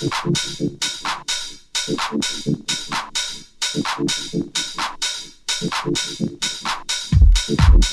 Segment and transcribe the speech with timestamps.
[0.00, 0.26] Thank
[7.72, 7.87] you.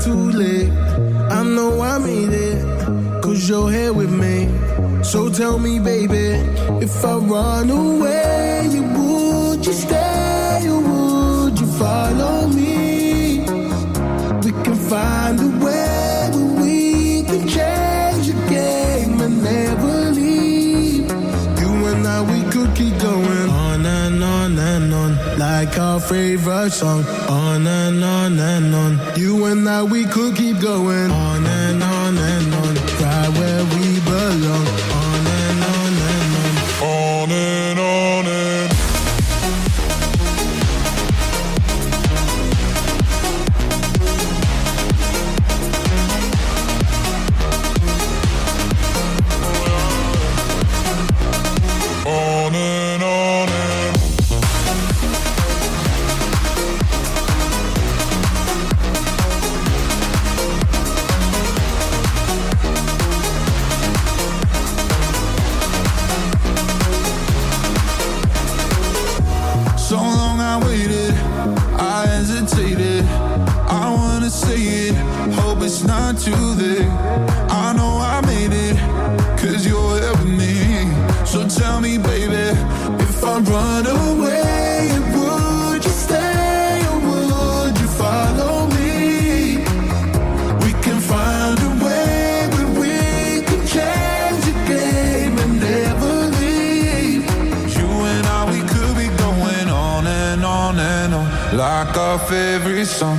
[0.00, 0.70] too late.
[1.30, 4.48] I know I made it, cause you're here with me.
[5.02, 6.38] So tell me, baby,
[6.84, 8.25] if I run away.
[26.08, 27.04] favorite song.
[27.28, 29.00] On and on and on.
[29.16, 31.35] You and I, we could keep going on.
[102.96, 103.18] song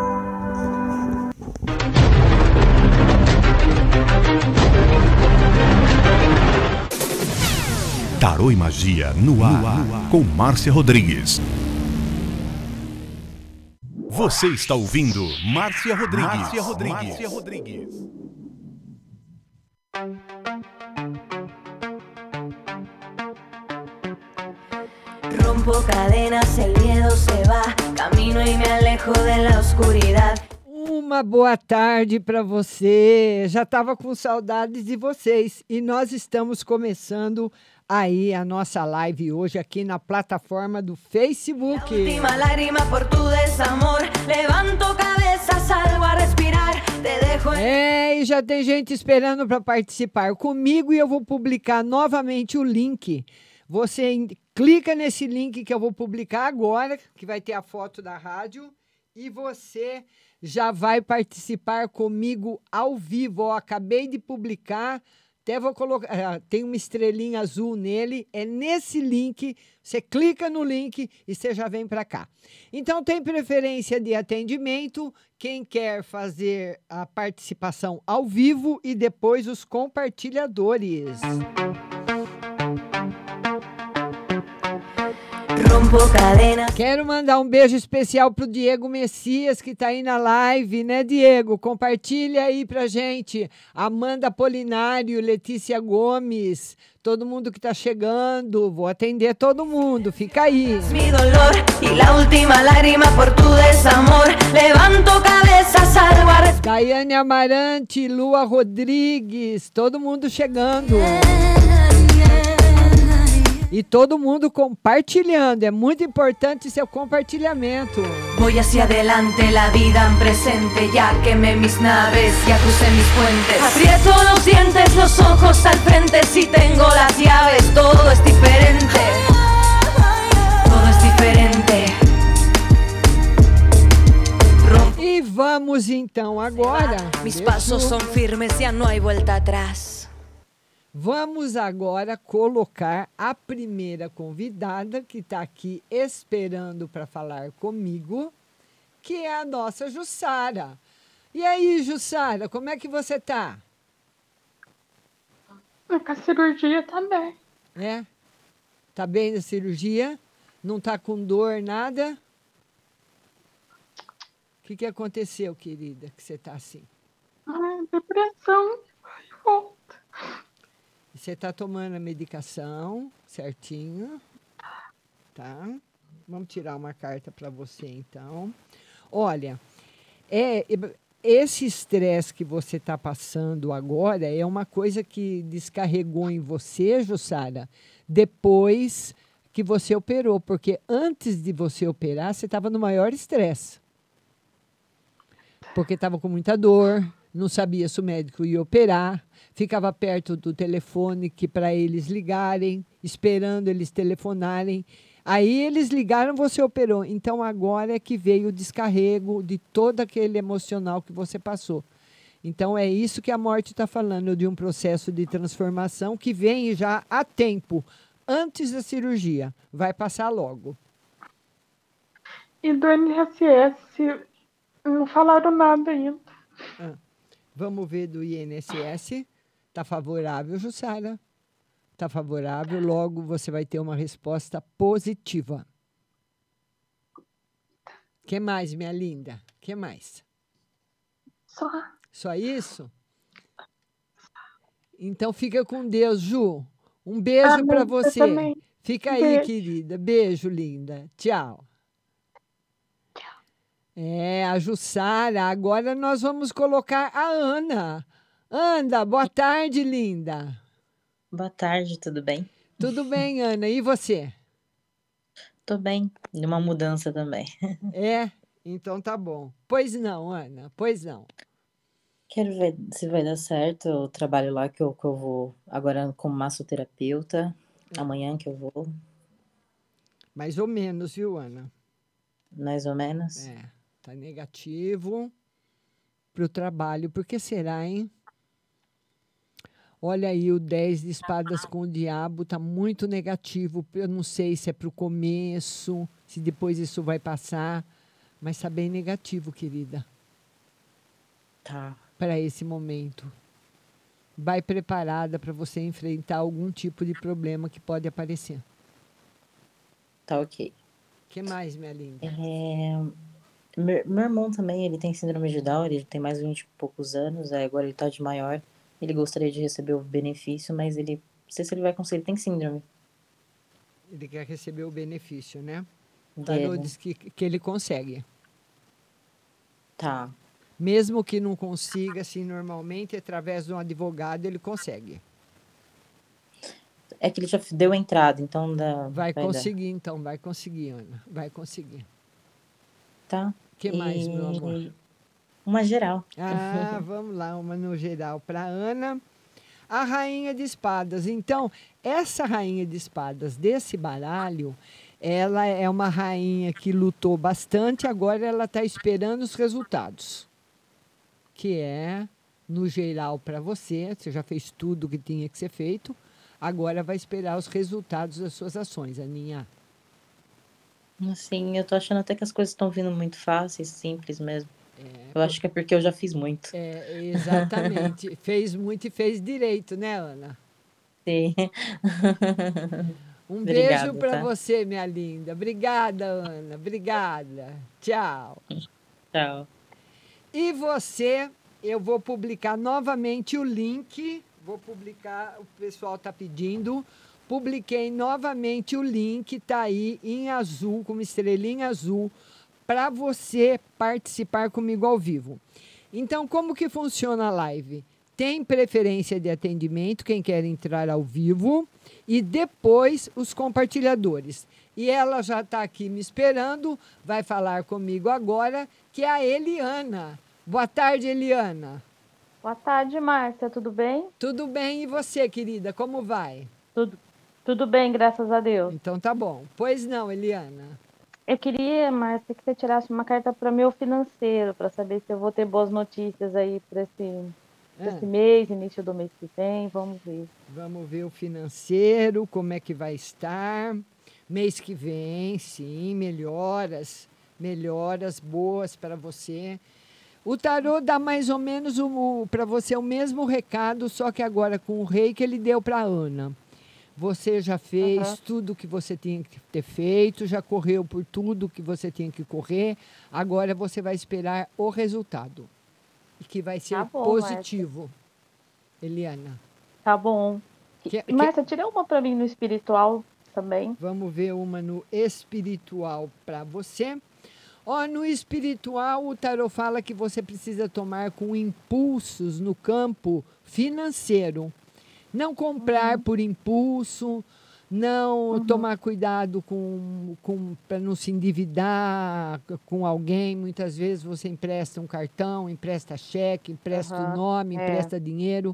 [8.21, 11.41] Tarô e Magia no ar, no ar, com Márcia Rodrigues.
[14.11, 16.27] Você está ouvindo Márcia Rodrigues.
[16.27, 17.07] Márcia Rodrigues.
[17.07, 17.87] Márcia Rodrigues.
[25.43, 30.35] Rompo cadenas, el miedo se va, camino y me alejo de la oscuridad.
[31.11, 33.45] Uma boa tarde para você.
[33.47, 37.51] Já estava com saudades de vocês e nós estamos começando
[37.91, 41.93] aí a nossa live hoje aqui na plataforma do Facebook.
[41.93, 47.49] Última lágrima por tu desamor, levanto cabeça, salgo a respirar, te dejo.
[47.59, 52.63] É, e já tem gente esperando para participar comigo e eu vou publicar novamente o
[52.63, 53.25] link.
[53.67, 54.25] Você
[54.55, 58.71] clica nesse link que eu vou publicar agora, que vai ter a foto da rádio,
[59.13, 60.05] e você
[60.41, 63.41] já vai participar comigo ao vivo.
[63.41, 65.01] Eu acabei de publicar
[65.51, 70.63] até vou colocar, eh, tem uma estrelinha azul nele, é nesse link, você clica no
[70.63, 72.25] link e você já vem para cá.
[72.71, 79.65] Então tem preferência de atendimento, quem quer fazer a participação ao vivo e depois os
[79.65, 81.19] compartilhadores.
[81.21, 82.00] Rompo
[86.73, 91.57] Quero mandar um beijo especial pro Diego Messias, que tá aí na live, né, Diego?
[91.57, 93.51] Compartilha aí pra gente.
[93.75, 98.71] Amanda Polinário, Letícia Gomes, todo mundo que tá chegando.
[98.71, 100.79] Vou atender todo mundo, fica aí.
[106.61, 110.95] Daiane Amarante, Lua Rodrigues, todo mundo chegando.
[113.71, 115.63] E todo mundo compartilhando.
[115.63, 118.01] É muito importante seu compartilhamento.
[118.37, 120.89] Voy hacia adelante, la vida en presente.
[120.93, 123.61] Ya quemé mis naves, ya crucé mis puentes.
[123.61, 126.21] Aprieto los dientes, los ojos al frente.
[126.25, 128.99] Si tengo las llaves, todo es diferente.
[130.65, 131.85] Todo es diferente.
[134.99, 136.97] E vamos então agora.
[137.23, 140.00] Mis pasos son firmes, ya no hay vuelta atrás.
[140.93, 148.33] Vamos agora colocar a primeira convidada que está aqui esperando para falar comigo,
[149.01, 150.77] que é a nossa Jussara.
[151.33, 153.57] E aí, Jussara, como é que você tá?
[155.87, 157.37] Com a cirurgia também.
[157.73, 158.05] É?
[158.93, 160.19] Tá bem da cirurgia?
[160.61, 162.17] Não tá com dor, nada?
[164.59, 166.83] O que, que aconteceu, querida, que você tá assim?
[167.47, 168.79] Ai, depressão.
[171.21, 174.19] Você tá tomando a medicação certinho?
[175.35, 175.71] Tá?
[176.27, 178.51] Vamos tirar uma carta para você, então.
[179.11, 179.59] Olha,
[180.31, 180.65] é,
[181.23, 187.69] esse estresse que você está passando agora é uma coisa que descarregou em você, Jussara,
[188.09, 189.13] depois
[189.53, 193.79] que você operou, porque antes de você operar, você estava no maior estresse.
[195.75, 200.53] Porque estava com muita dor, não sabia se o médico ia operar, ficava perto do
[200.53, 204.85] telefone que para eles ligarem, esperando eles telefonarem.
[205.23, 207.05] Aí eles ligaram, você operou.
[207.05, 211.83] Então agora é que veio o descarrego de todo aquele emocional que você passou.
[212.43, 216.75] Então é isso que a morte está falando, de um processo de transformação que vem
[216.75, 217.85] já há tempo,
[218.27, 219.53] antes da cirurgia.
[219.71, 220.75] Vai passar logo.
[222.63, 224.19] E do INSS,
[224.83, 226.19] não falaram nada ainda.
[226.79, 226.93] Ah,
[227.53, 229.25] vamos ver do INSS.
[229.69, 231.19] Está favorável, Jussara?
[231.93, 235.65] Está favorável, logo você vai ter uma resposta positiva.
[238.25, 239.41] que mais, minha linda?
[239.59, 240.23] que mais?
[241.45, 241.69] Só.
[242.11, 242.91] Só isso?
[244.97, 246.65] Então fica com Deus, Ju.
[247.05, 248.19] Um beijo Ah, para você.
[248.83, 249.45] Fica aí, Beijo.
[249.45, 249.97] querida.
[249.97, 251.09] Beijo, linda.
[251.17, 251.65] Tchau.
[253.95, 255.43] É, a Jussara.
[255.43, 258.05] Agora nós vamos colocar a Ana.
[258.49, 260.57] Ana, boa tarde, linda.
[261.31, 262.49] Boa tarde, tudo bem?
[262.79, 263.67] Tudo bem, Ana?
[263.67, 264.33] E você?
[265.65, 267.45] Tô bem, numa mudança também.
[267.93, 268.31] É?
[268.63, 269.51] Então tá bom.
[269.67, 271.25] Pois não, Ana, pois não.
[272.29, 276.13] Quero ver se vai dar certo o trabalho lá que eu, que eu vou agora
[276.15, 277.53] como massoterapeuta.
[277.97, 278.87] Amanhã que eu vou,
[280.33, 281.69] Mais ou menos, viu, Ana?
[282.51, 283.45] mais ou menos.
[283.47, 283.69] É,
[284.01, 285.31] tá negativo
[286.33, 287.09] pro trabalho.
[287.09, 288.09] Por que será, hein?
[290.01, 293.85] Olha aí, o 10 de espadas com o diabo tá muito negativo.
[293.93, 297.85] Eu não sei se é pro começo, se depois isso vai passar,
[298.41, 300.03] mas tá bem negativo, querida,
[301.63, 301.95] Tá.
[302.17, 303.31] para esse momento.
[304.35, 308.59] Vai preparada para você enfrentar algum tipo de problema que pode aparecer.
[310.25, 310.73] Tá ok.
[311.29, 312.25] que mais, minha linda?
[312.25, 313.05] É,
[313.77, 316.67] Meu, meu irmão também, ele tem síndrome de Down, ele tem mais de 20 e
[316.77, 318.61] poucos anos, agora ele tá de maior.
[319.01, 322.25] Ele gostaria de receber o benefício, mas ele, não sei se ele vai conseguir, ele
[322.25, 322.83] tem síndrome.
[324.11, 325.85] Ele quer receber o benefício, né?
[326.35, 328.23] O tarô diz que, que ele consegue.
[329.97, 330.29] Tá.
[330.77, 335.21] Mesmo que não consiga, assim, normalmente, através de um advogado, ele consegue.
[337.19, 339.43] É que ele já deu entrada, então dá, Vai dar.
[339.43, 341.23] conseguir, então, vai conseguir, Ana.
[341.27, 342.05] Vai conseguir.
[343.31, 343.53] Tá.
[343.71, 344.73] O que mais, meu amor?
[344.75, 344.93] E
[345.65, 346.25] Uma geral.
[346.37, 349.21] Ah, vamos lá, uma no geral para Ana.
[349.87, 351.25] A rainha de espadas.
[351.25, 351.71] Então,
[352.03, 354.75] essa rainha de espadas desse baralho,
[355.21, 360.45] ela é uma rainha que lutou bastante, agora ela está esperando os resultados.
[361.53, 362.27] Que é,
[362.67, 366.13] no geral, para você, você já fez tudo o que tinha que ser feito,
[366.59, 369.65] agora vai esperar os resultados das suas ações, Aninha.
[371.29, 374.69] Assim, eu tô achando até que as coisas estão vindo muito fáceis, simples mesmo.
[375.35, 376.69] eu acho que é porque eu já fiz muito.
[376.73, 378.35] É, exatamente.
[378.41, 380.57] fez muito e fez direito, né, Ana?
[381.27, 381.53] Sim.
[383.49, 384.41] Um Obrigada, beijo para tá?
[384.41, 385.53] você, minha linda.
[385.53, 386.75] Obrigada, Ana.
[386.75, 387.75] Obrigada.
[387.99, 388.61] Tchau.
[389.31, 389.67] Tchau.
[390.53, 391.49] E você,
[391.83, 394.43] eu vou publicar novamente o link.
[394.65, 397.05] Vou publicar, o pessoal está pedindo.
[397.51, 402.31] Publiquei novamente o link, está aí em azul, com uma estrelinha azul,
[402.87, 405.59] para você participar comigo ao vivo.
[406.13, 408.05] Então, como que funciona a live?
[408.37, 411.85] Tem preferência de atendimento, quem quer entrar ao vivo,
[412.25, 414.65] e depois os compartilhadores.
[414.95, 420.39] E ela já está aqui me esperando, vai falar comigo agora, que é a Eliana.
[420.65, 422.01] Boa tarde, Eliana.
[422.63, 424.29] Boa tarde, Márcia, tudo bem?
[424.39, 426.65] Tudo bem, e você, querida, como vai?
[426.93, 427.19] Tudo,
[427.65, 428.93] tudo bem, graças a Deus.
[428.93, 429.63] Então tá bom.
[429.77, 430.99] Pois não, Eliana.
[431.47, 435.37] Eu queria, Márcia, que você tirasse uma carta para meu financeiro, para saber se eu
[435.39, 437.45] vou ter boas notícias aí para esse,
[437.97, 438.15] pra Ah.
[438.15, 439.87] esse mês, início do mês que vem.
[439.89, 440.47] Vamos ver.
[440.69, 443.95] Vamos ver o financeiro, como é que vai estar.
[444.49, 447.27] Mês que vem, sim, melhoras,
[447.59, 449.79] melhoras boas para você.
[450.43, 451.97] O tarô dá mais ou menos
[452.49, 456.01] para você o mesmo recado, só que agora com o rei que ele deu para
[456.01, 456.51] Ana.
[457.21, 458.37] Você já fez Aham.
[458.43, 462.43] tudo que você tinha que ter feito, já correu por tudo que você tinha que
[462.43, 462.97] correr.
[463.31, 465.69] Agora você vai esperar o resultado.
[466.39, 468.09] E que vai ser Tá bom, positivo.
[468.99, 469.59] Eliana.
[470.03, 470.59] Tá bom.
[471.03, 473.95] Que- que- Márcia, tira uma pra mim no espiritual também.
[473.99, 477.21] Vamos ver uma no espiritual para você.
[477.85, 484.73] Ó, no espiritual, o tarot fala que você precisa tomar com impulsos no campo financeiro.
[485.33, 487.43] Não comprar por impulso,
[487.91, 493.55] não tomar cuidado com, com para não se endividar com alguém.
[493.55, 497.83] Muitas vezes você empresta um cartão, empresta cheque, empresta o Aham, nome, é.
[497.83, 498.73] empresta dinheiro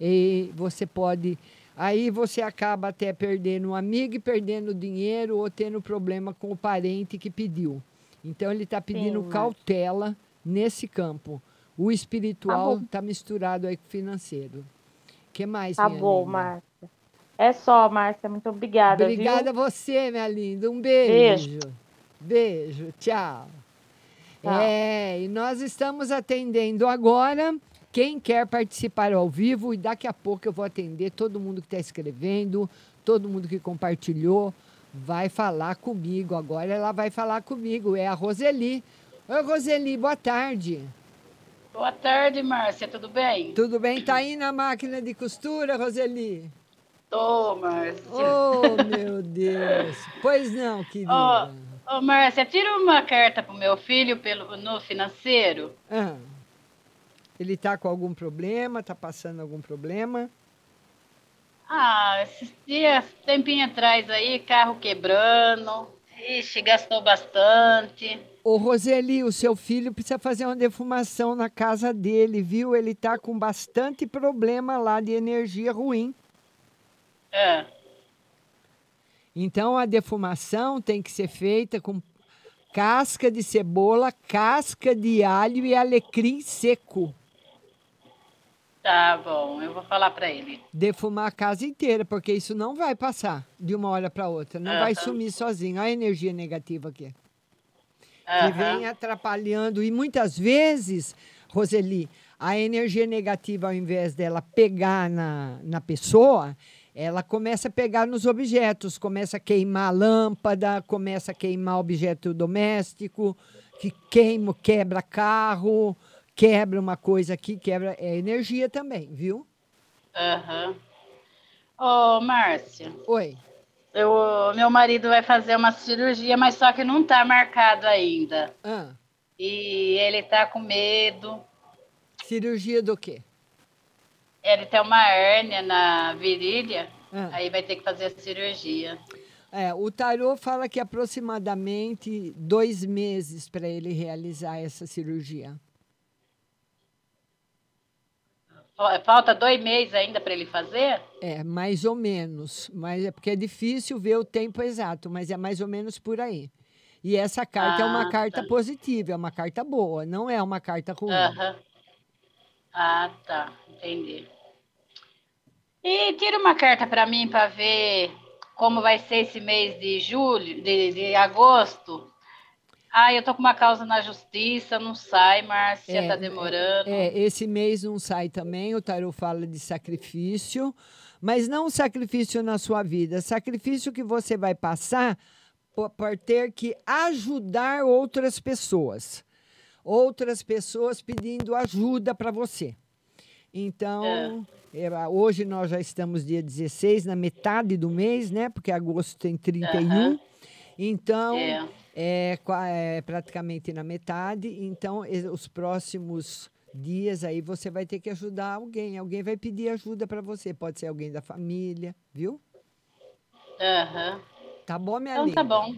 [0.00, 1.36] e você pode
[1.76, 6.56] aí você acaba até perdendo um amigo e perdendo dinheiro ou tendo problema com o
[6.56, 7.82] parente que pediu.
[8.24, 11.42] Então ele está pedindo Sim, cautela nesse campo.
[11.76, 14.64] O espiritual está misturado aí com o financeiro.
[15.32, 16.30] Que mais, Tá bom, linda?
[16.32, 16.90] Márcia.
[17.38, 18.28] É só, Márcia.
[18.28, 19.04] Muito obrigada.
[19.04, 19.62] Obrigada a viu?
[19.62, 20.70] você, minha linda.
[20.70, 21.50] Um beijo.
[21.50, 21.72] Beijo.
[22.20, 22.94] Beijo.
[23.00, 23.48] Tchau.
[24.42, 24.60] Tchau.
[24.60, 27.54] É, e nós estamos atendendo agora.
[27.90, 31.66] Quem quer participar ao vivo, e daqui a pouco eu vou atender todo mundo que
[31.66, 32.68] está escrevendo,
[33.04, 34.54] todo mundo que compartilhou,
[34.94, 36.34] vai falar comigo.
[36.34, 38.82] Agora ela vai falar comigo, é a Roseli.
[39.28, 40.80] Oi, Roseli, boa tarde.
[41.72, 43.52] Boa tarde, Márcia, tudo bem?
[43.54, 44.00] Tudo bem?
[44.02, 46.50] Tá aí na máquina de costura, Roseli?
[47.08, 48.02] Tô, Márcia.
[48.12, 50.06] Oh, meu Deus.
[50.20, 51.50] Pois não, querida.
[51.86, 55.72] Ô, ô, Márcia, tira uma carta pro meu filho pelo, no financeiro.
[55.90, 56.16] Ah,
[57.40, 58.82] ele tá com algum problema?
[58.82, 60.30] Tá passando algum problema?
[61.68, 65.88] Ah, esses dias, tempinho atrás aí, carro quebrando.
[66.28, 68.20] Ixi, gastou bastante.
[68.44, 72.74] Ô, Roseli, o seu filho precisa fazer uma defumação na casa dele, viu?
[72.74, 76.12] Ele tá com bastante problema lá de energia ruim.
[77.30, 77.64] É.
[79.34, 82.02] Então, a defumação tem que ser feita com
[82.72, 87.14] casca de cebola, casca de alho e alecrim seco.
[88.82, 90.60] Tá bom, eu vou falar pra ele.
[90.72, 94.58] Defumar a casa inteira, porque isso não vai passar de uma hora para outra.
[94.58, 95.76] Não vai sumir sozinho.
[95.76, 97.14] Olha a energia negativa aqui.
[98.24, 99.82] Que vem atrapalhando.
[99.82, 101.14] E muitas vezes,
[101.48, 102.08] Roseli,
[102.38, 106.56] a energia negativa, ao invés dela pegar na, na pessoa,
[106.94, 112.34] ela começa a pegar nos objetos, começa a queimar a lâmpada, começa a queimar objeto
[112.34, 113.36] doméstico,
[113.80, 115.96] que queima, quebra carro,
[116.34, 119.46] quebra uma coisa aqui, quebra é energia também, viu?
[120.14, 120.74] Aham.
[121.78, 122.92] Ô, Márcia.
[123.06, 123.36] Oi.
[123.94, 128.54] Eu, meu marido vai fazer uma cirurgia, mas só que não tá marcado ainda.
[128.64, 128.92] Ah,
[129.38, 131.42] E ele tá com medo.
[132.24, 133.20] cirurgia do quê?
[134.42, 137.28] Ele tem uma hérnia na virilha, Ah.
[137.32, 138.98] aí vai ter que fazer a cirurgia.
[139.52, 145.54] É, o tarô fala que aproximadamente dois meses para ele realizar essa cirurgia.
[149.04, 151.00] Falta dois meses ainda para ele fazer?
[151.20, 152.70] É, mais ou menos.
[152.74, 156.20] Mas é porque é difícil ver o tempo exato, mas é mais ou menos por
[156.20, 156.50] aí.
[157.04, 158.48] E essa carta é uma Ah, carta tá.
[158.48, 161.12] positiva, é uma carta boa, não é uma carta ruim.
[161.12, 161.56] Aham.
[162.72, 163.52] Ah, tá.
[163.68, 164.26] Entendi.
[165.82, 168.12] E tira uma carta para mim para ver
[168.54, 172.11] como vai ser esse mês de julho, de, de agosto.
[172.92, 176.90] Ah, eu tô com uma causa na justiça, não sai, Márcia, É, tá demorando.
[176.90, 180.74] É, esse mês não sai também, o tarô fala de sacrifício,
[181.20, 185.18] mas não sacrifício na sua vida, sacrifício que você vai passar
[185.74, 189.24] por, por ter que ajudar outras pessoas.
[189.82, 192.76] Outras pessoas pedindo ajuda para você.
[193.54, 198.48] Então, é, hoje nós já estamos dia 16, na metade do mês, né?
[198.48, 199.78] Porque agosto tem 31.
[199.78, 200.20] Aham.
[200.78, 201.68] Então, É.
[201.94, 202.38] é,
[202.96, 204.48] é praticamente na metade.
[204.48, 205.00] Então,
[205.32, 208.96] os próximos dias aí você vai ter que ajudar alguém.
[208.96, 210.54] Alguém vai pedir ajuda para você.
[210.54, 212.40] Pode ser alguém da família, viu?
[213.60, 214.20] Aham.
[214.66, 215.34] Tá bom, minha Então linda?
[215.36, 215.74] tá bom.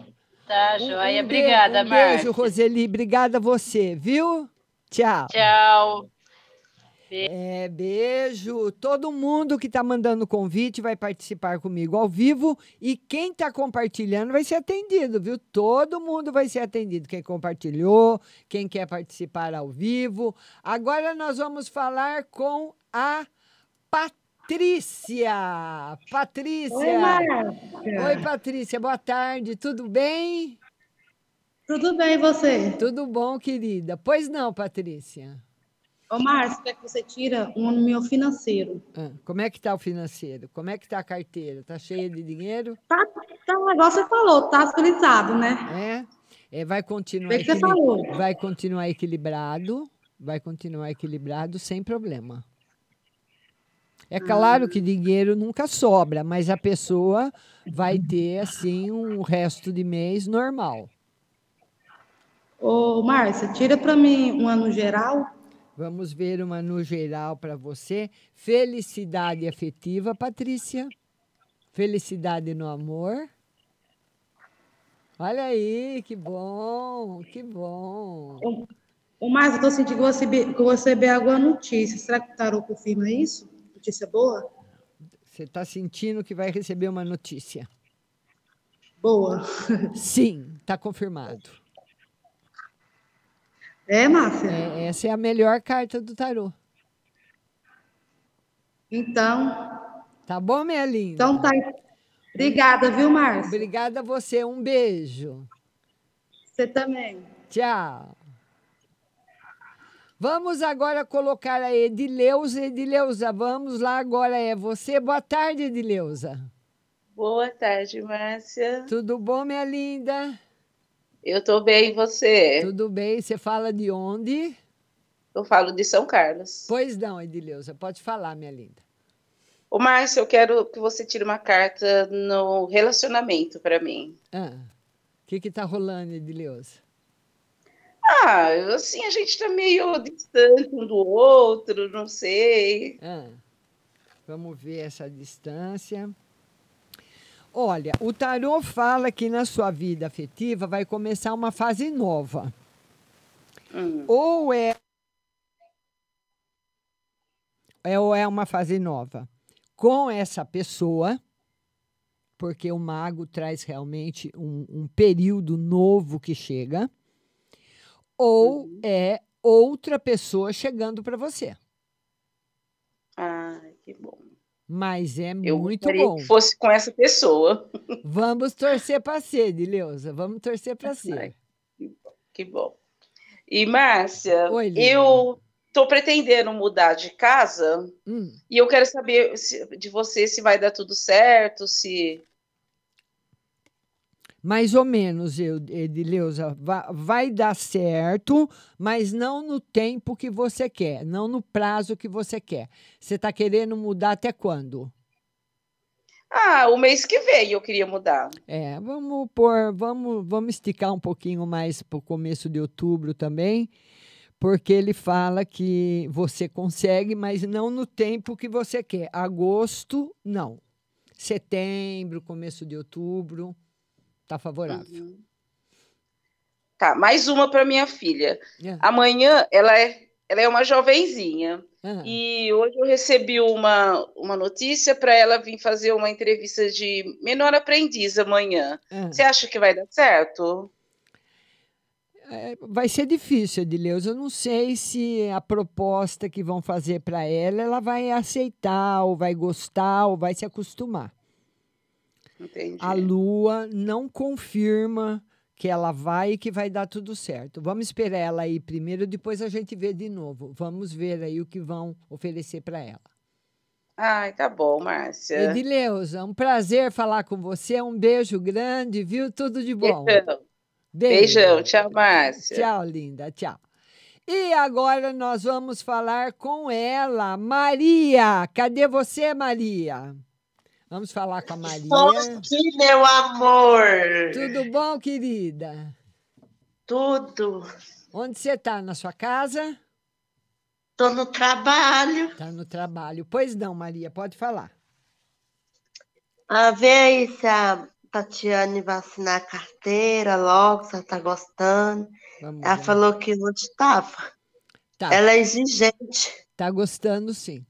[0.47, 1.23] Tá, Um- joia.
[1.23, 2.15] um be- Obrigada, um Márcia.
[2.17, 2.85] beijo, Roseli.
[2.85, 4.49] Obrigada a você, viu?
[4.89, 5.27] Tchau.
[5.27, 6.14] Tchau.
[7.17, 8.71] É, beijo.
[8.73, 14.33] Todo mundo que está mandando convite vai participar comigo ao vivo e quem está compartilhando
[14.33, 15.37] vai ser atendido, viu?
[15.37, 17.07] Todo mundo vai ser atendido.
[17.07, 20.35] Quem compartilhou, quem quer participar ao vivo.
[20.61, 23.25] Agora nós vamos falar com a
[23.89, 25.97] Patrícia.
[26.11, 26.77] Patrícia.
[26.77, 28.07] Oi, Márcia.
[28.07, 28.79] Oi, Patrícia.
[28.79, 29.55] Boa tarde.
[29.55, 30.59] Tudo bem?
[31.65, 32.71] Tudo bem, você?
[32.77, 33.95] Tudo bom, querida.
[33.95, 35.44] Pois não, Patrícia.
[36.09, 38.81] Ô, Márcio, quer que você tira um no meu financeiro?
[38.95, 40.47] Ah, como é que tá o financeiro?
[40.53, 41.63] Como é que tá a carteira?
[41.63, 42.77] Tá cheia de dinheiro?
[42.87, 42.97] Tá,
[43.45, 46.05] tá, igual você falou, tá atualizado, né?
[46.51, 46.59] É?
[46.59, 48.05] É, vai continuar Bem que você falou.
[48.15, 49.89] vai continuar equilibrado,
[50.19, 52.43] vai continuar equilibrado sem problema.
[54.07, 57.33] É claro que dinheiro nunca sobra, mas a pessoa
[57.65, 60.87] vai ter assim um resto de mês normal.
[62.59, 65.25] Ô, Márcia, tira pra mim um ano geral.
[65.77, 68.09] Vamos ver uma no geral para você.
[68.33, 70.87] Felicidade afetiva, Patrícia.
[71.73, 73.29] Felicidade no amor.
[75.19, 78.39] Olha aí, que bom, que bom.
[79.21, 81.97] Márcia, eu tô sentindo que você, que você vê alguma notícia.
[81.97, 83.49] Será que o tarô confirma isso?
[83.73, 84.49] Notícia boa?
[85.25, 87.67] Você está sentindo que vai receber uma notícia?
[89.01, 89.43] Boa.
[89.93, 91.49] Sim, está confirmado.
[93.87, 94.49] É, Márcia?
[94.49, 96.51] É, essa é a melhor carta do tarô.
[98.91, 99.49] Então.
[100.25, 101.13] Tá bom, minha linda?
[101.13, 101.51] Então tá.
[102.33, 103.47] Obrigada, viu, Márcia?
[103.47, 104.43] Obrigada a você.
[104.43, 105.47] Um beijo.
[106.45, 107.23] Você também.
[107.49, 108.15] Tchau.
[110.19, 112.65] Vamos agora colocar a Edileuza.
[112.65, 114.37] Edileuza, vamos lá agora.
[114.37, 114.99] É você.
[114.99, 116.39] Boa tarde, Edileuza.
[117.15, 118.83] Boa tarde, Márcia.
[118.87, 120.39] Tudo bom, minha linda?
[121.25, 122.61] Eu tô bem, e você?
[122.61, 123.19] Tudo bem.
[123.19, 124.55] Você fala de onde?
[125.33, 126.65] Eu falo de São Carlos.
[126.67, 127.73] Pois não, Edileuza.
[127.73, 128.85] Pode falar, minha linda.
[129.67, 134.15] Ô, Márcia, eu quero que você tire uma carta no relacionamento para mim.
[134.31, 136.85] Ah, o que que tá rolando, Edileuza?
[138.03, 142.99] Ah, assim, a gente tá meio distante um do outro, não sei.
[143.01, 143.29] Ah,
[144.27, 146.07] vamos ver essa distância.
[147.57, 152.53] Olha, o tarô fala que na sua vida afetiva vai começar uma fase nova.
[153.73, 154.03] Hum.
[154.09, 154.75] Ou é,
[157.81, 159.25] é ou é uma fase nova
[159.73, 161.17] com essa pessoa,
[162.37, 166.91] porque o mago traz realmente um, um período novo que chega,
[168.17, 171.55] ou é outra pessoa chegando para você.
[173.15, 174.24] Ah, que bom.
[174.67, 176.15] Mas é Eu muito bom.
[176.15, 177.69] que fosse com essa pessoa.
[178.03, 180.11] Vamos torcer para ser, Dileuza.
[180.13, 181.35] Vamos torcer para ser.
[182.33, 182.75] Que bom.
[183.49, 185.39] E, Márcia, Oi, eu
[185.71, 190.57] tô pretendendo mudar de casa Hum, e eu quero saber se- de você se vai
[190.59, 192.23] dar tudo certo, se.
[194.45, 196.55] Mais ou menos, eu, Edileuza.
[196.93, 202.39] Vai, dar certo, mas não no tempo que você quer, não no prazo que você
[202.39, 202.69] quer.
[202.99, 204.93] Você está querendo mudar até quando?
[206.29, 208.29] Ah, o mês que vem eu queria mudar.
[208.47, 213.67] É, vamos pôr, vamos, vamos esticar um pouquinho mais para o começo de outubro também,
[214.39, 219.09] porque ele fala que você consegue, mas não no tempo que você quer.
[219.11, 220.59] Agosto, não.
[221.17, 223.55] Setembro, começo de outubro,
[224.27, 225.15] tá favorável.
[226.77, 228.39] Tá, mais uma para minha filha.
[228.63, 228.77] É.
[228.81, 231.63] Amanhã ela é, ela é uma jovenzinha.
[231.81, 232.01] Ah.
[232.03, 237.53] E hoje eu recebi uma, uma notícia para ela vir fazer uma entrevista de menor
[237.53, 238.79] aprendiz amanhã.
[238.91, 239.07] Ah.
[239.07, 240.69] Você acha que vai dar certo?
[242.29, 244.09] É, vai ser difícil, Edileuza.
[244.09, 249.15] Eu não sei se a proposta que vão fazer para ela, ela vai aceitar, ou
[249.15, 251.14] vai gostar, ou vai se acostumar.
[252.39, 252.77] Entendi.
[252.79, 255.23] A Lua não confirma
[255.55, 257.61] que ela vai e que vai dar tudo certo.
[257.61, 260.51] Vamos esperar ela aí primeiro, depois a gente vê de novo.
[260.53, 262.99] Vamos ver aí o que vão oferecer para ela.
[263.97, 265.51] Ai, tá bom, Márcia.
[265.51, 267.81] Edileuza, um prazer falar com você.
[267.81, 269.31] Um beijo grande, viu?
[269.31, 270.03] Tudo de bom.
[270.03, 270.39] Beijão.
[270.93, 271.35] Beijo.
[271.35, 271.63] Beijão.
[271.63, 272.57] Tchau, Márcia.
[272.57, 273.31] Tchau, linda.
[273.31, 273.57] Tchau.
[274.27, 278.45] E agora nós vamos falar com ela, Maria.
[278.53, 280.13] Cadê você, Maria?
[280.89, 282.37] Vamos falar com a Maria.
[282.37, 283.83] aqui, meu amor.
[284.33, 285.95] Tudo bom, querida?
[286.85, 287.63] Tudo.
[288.13, 288.81] Onde você está?
[288.81, 289.77] Na sua casa?
[290.95, 292.31] Tô no trabalho.
[292.31, 293.25] Está no trabalho.
[293.25, 294.71] Pois não, Maria, pode falar.
[296.47, 302.07] A ver aí se a Tatiane vai assinar a carteira logo, se ela tá gostando.
[302.41, 302.83] Vamos ela ver.
[302.83, 304.31] falou que hoje estava.
[304.97, 305.13] Tá.
[305.13, 306.31] Ela é exigente.
[306.55, 307.65] Tá gostando, sim.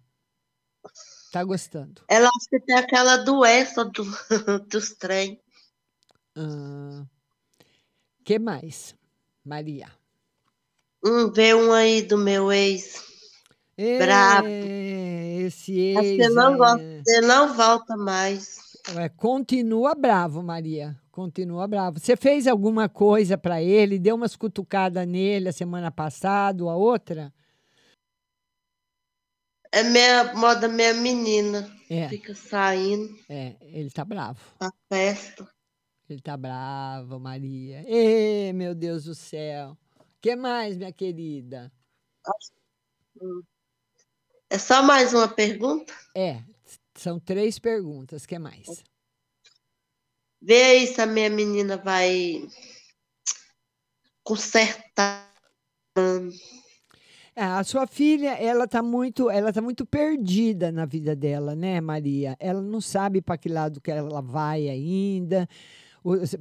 [1.35, 2.01] Tá gostando.
[2.07, 4.05] Ela acha que tem aquela doença do,
[4.71, 5.37] dos trem.
[6.33, 7.03] Ah,
[8.23, 8.95] que mais,
[9.43, 9.89] Maria?
[11.05, 13.03] Hum, vê um aí do meu ex.
[13.97, 14.47] Brabo.
[14.47, 18.57] É, Esse Mas ex Você não, é- gosta, você não volta mais.
[18.95, 20.95] é, continua bravo, Maria.
[21.11, 21.99] Continua bravo.
[21.99, 23.99] Você fez alguma coisa para ele?
[23.99, 27.33] Deu umas cutucadas nele a semana passada ou a outra?
[29.75, 31.69] É minha moda minha menina.
[31.89, 32.07] É.
[32.07, 34.39] Fica saindo É, ele tá bravo.
[34.57, 35.45] pra festa.
[36.09, 37.83] Ele tá bravo, Maria.
[37.85, 39.77] Ê, meu Deus do céu.
[40.21, 41.69] que mais, minha querida?
[44.49, 45.93] É só mais uma pergunta?
[46.15, 46.41] É,
[46.95, 48.25] são três perguntas.
[48.25, 48.81] que mais?
[50.41, 52.47] Vê aí se a minha menina vai
[54.23, 55.35] consertar.
[57.37, 61.81] É, a sua filha, ela tá muito, ela tá muito perdida na vida dela, né,
[61.81, 62.37] Maria?
[62.39, 65.45] Ela não sabe para que lado que ela vai ainda.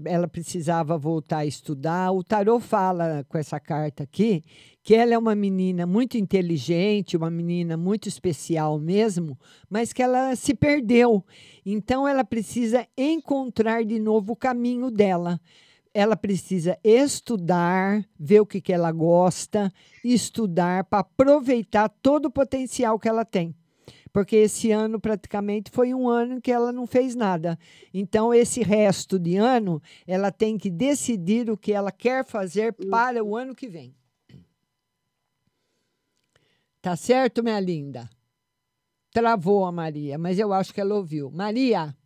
[0.05, 2.13] Ela precisava voltar a estudar.
[2.13, 4.45] O tarô fala com essa carta aqui
[4.85, 9.37] que ela é uma menina muito inteligente, uma menina muito especial mesmo,
[9.69, 11.25] mas que ela se perdeu.
[11.67, 15.41] Então ela precisa encontrar de novo o caminho dela
[15.95, 19.73] ela precisa estudar, ver o que, que ela gosta,
[20.03, 23.55] estudar para aproveitar todo o potencial que ela tem.
[24.13, 27.59] Porque esse ano praticamente foi um ano que ela não fez nada.
[27.93, 33.23] Então, esse resto de ano, ela tem que decidir o que ela quer fazer para
[33.25, 33.95] o ano que vem.
[36.83, 38.11] Tá certo, minha linda?
[39.13, 41.31] Travou a Maria, mas eu acho que ela ouviu.
[41.31, 41.97] Maria,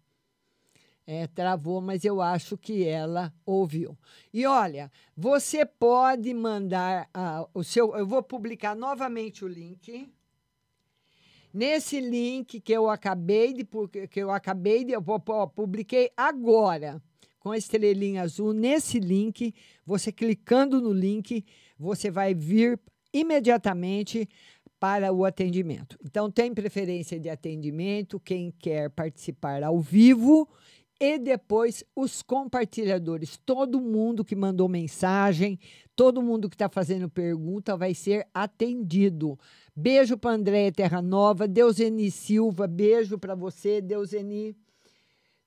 [1.11, 3.97] é, travou, mas eu acho que ela ouviu.
[4.31, 7.97] E olha, você pode mandar ah, o seu.
[7.97, 10.07] Eu vou publicar novamente o link.
[11.51, 13.67] Nesse link que eu acabei de
[14.07, 17.03] que eu acabei de eu pu- pu- publiquei agora
[17.41, 19.55] com a estrelinha azul nesse link,
[19.87, 21.43] você clicando no link,
[21.79, 22.79] você vai vir
[23.15, 24.29] imediatamente
[24.79, 25.99] para o atendimento.
[26.05, 30.47] Então tem preferência de atendimento quem quer participar ao vivo
[31.01, 35.59] e depois os compartilhadores, todo mundo que mandou mensagem,
[35.95, 39.39] todo mundo que está fazendo pergunta vai ser atendido.
[39.75, 44.57] Beijo para Andréia Terra Nova, Deuseni Silva, beijo para você, Deuseni.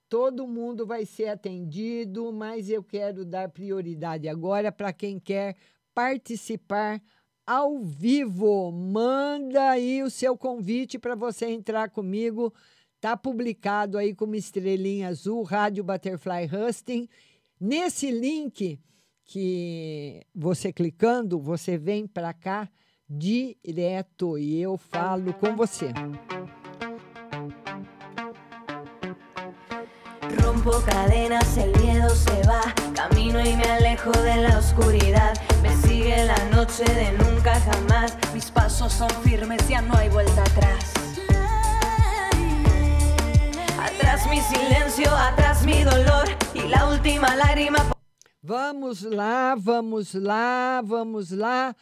[0.08, 5.56] Todo mundo vai ser atendido, mas eu quero dar prioridade agora para quem quer
[5.94, 7.02] participar
[7.46, 8.72] ao vivo.
[8.72, 12.54] Manda aí o seu convite para você entrar comigo.
[13.02, 17.10] Tá publicado aí como estrelinha azul, Rádio Butterfly Husting.
[17.60, 18.80] Nesse link
[19.26, 22.70] que você clicando, você vem para cá
[23.10, 25.88] direto e eu falo com você.
[30.44, 32.62] Rompo cadenas, el miedo se va.
[32.94, 35.34] Camino y me alejo de la oscuridad.
[35.64, 38.16] Me sigue la noche de nunca jamás.
[38.32, 41.01] Mis pasos son firmes, ya no hay vuelta atrás.
[48.44, 51.76] Vamos lá, vamos lá, vamos lá.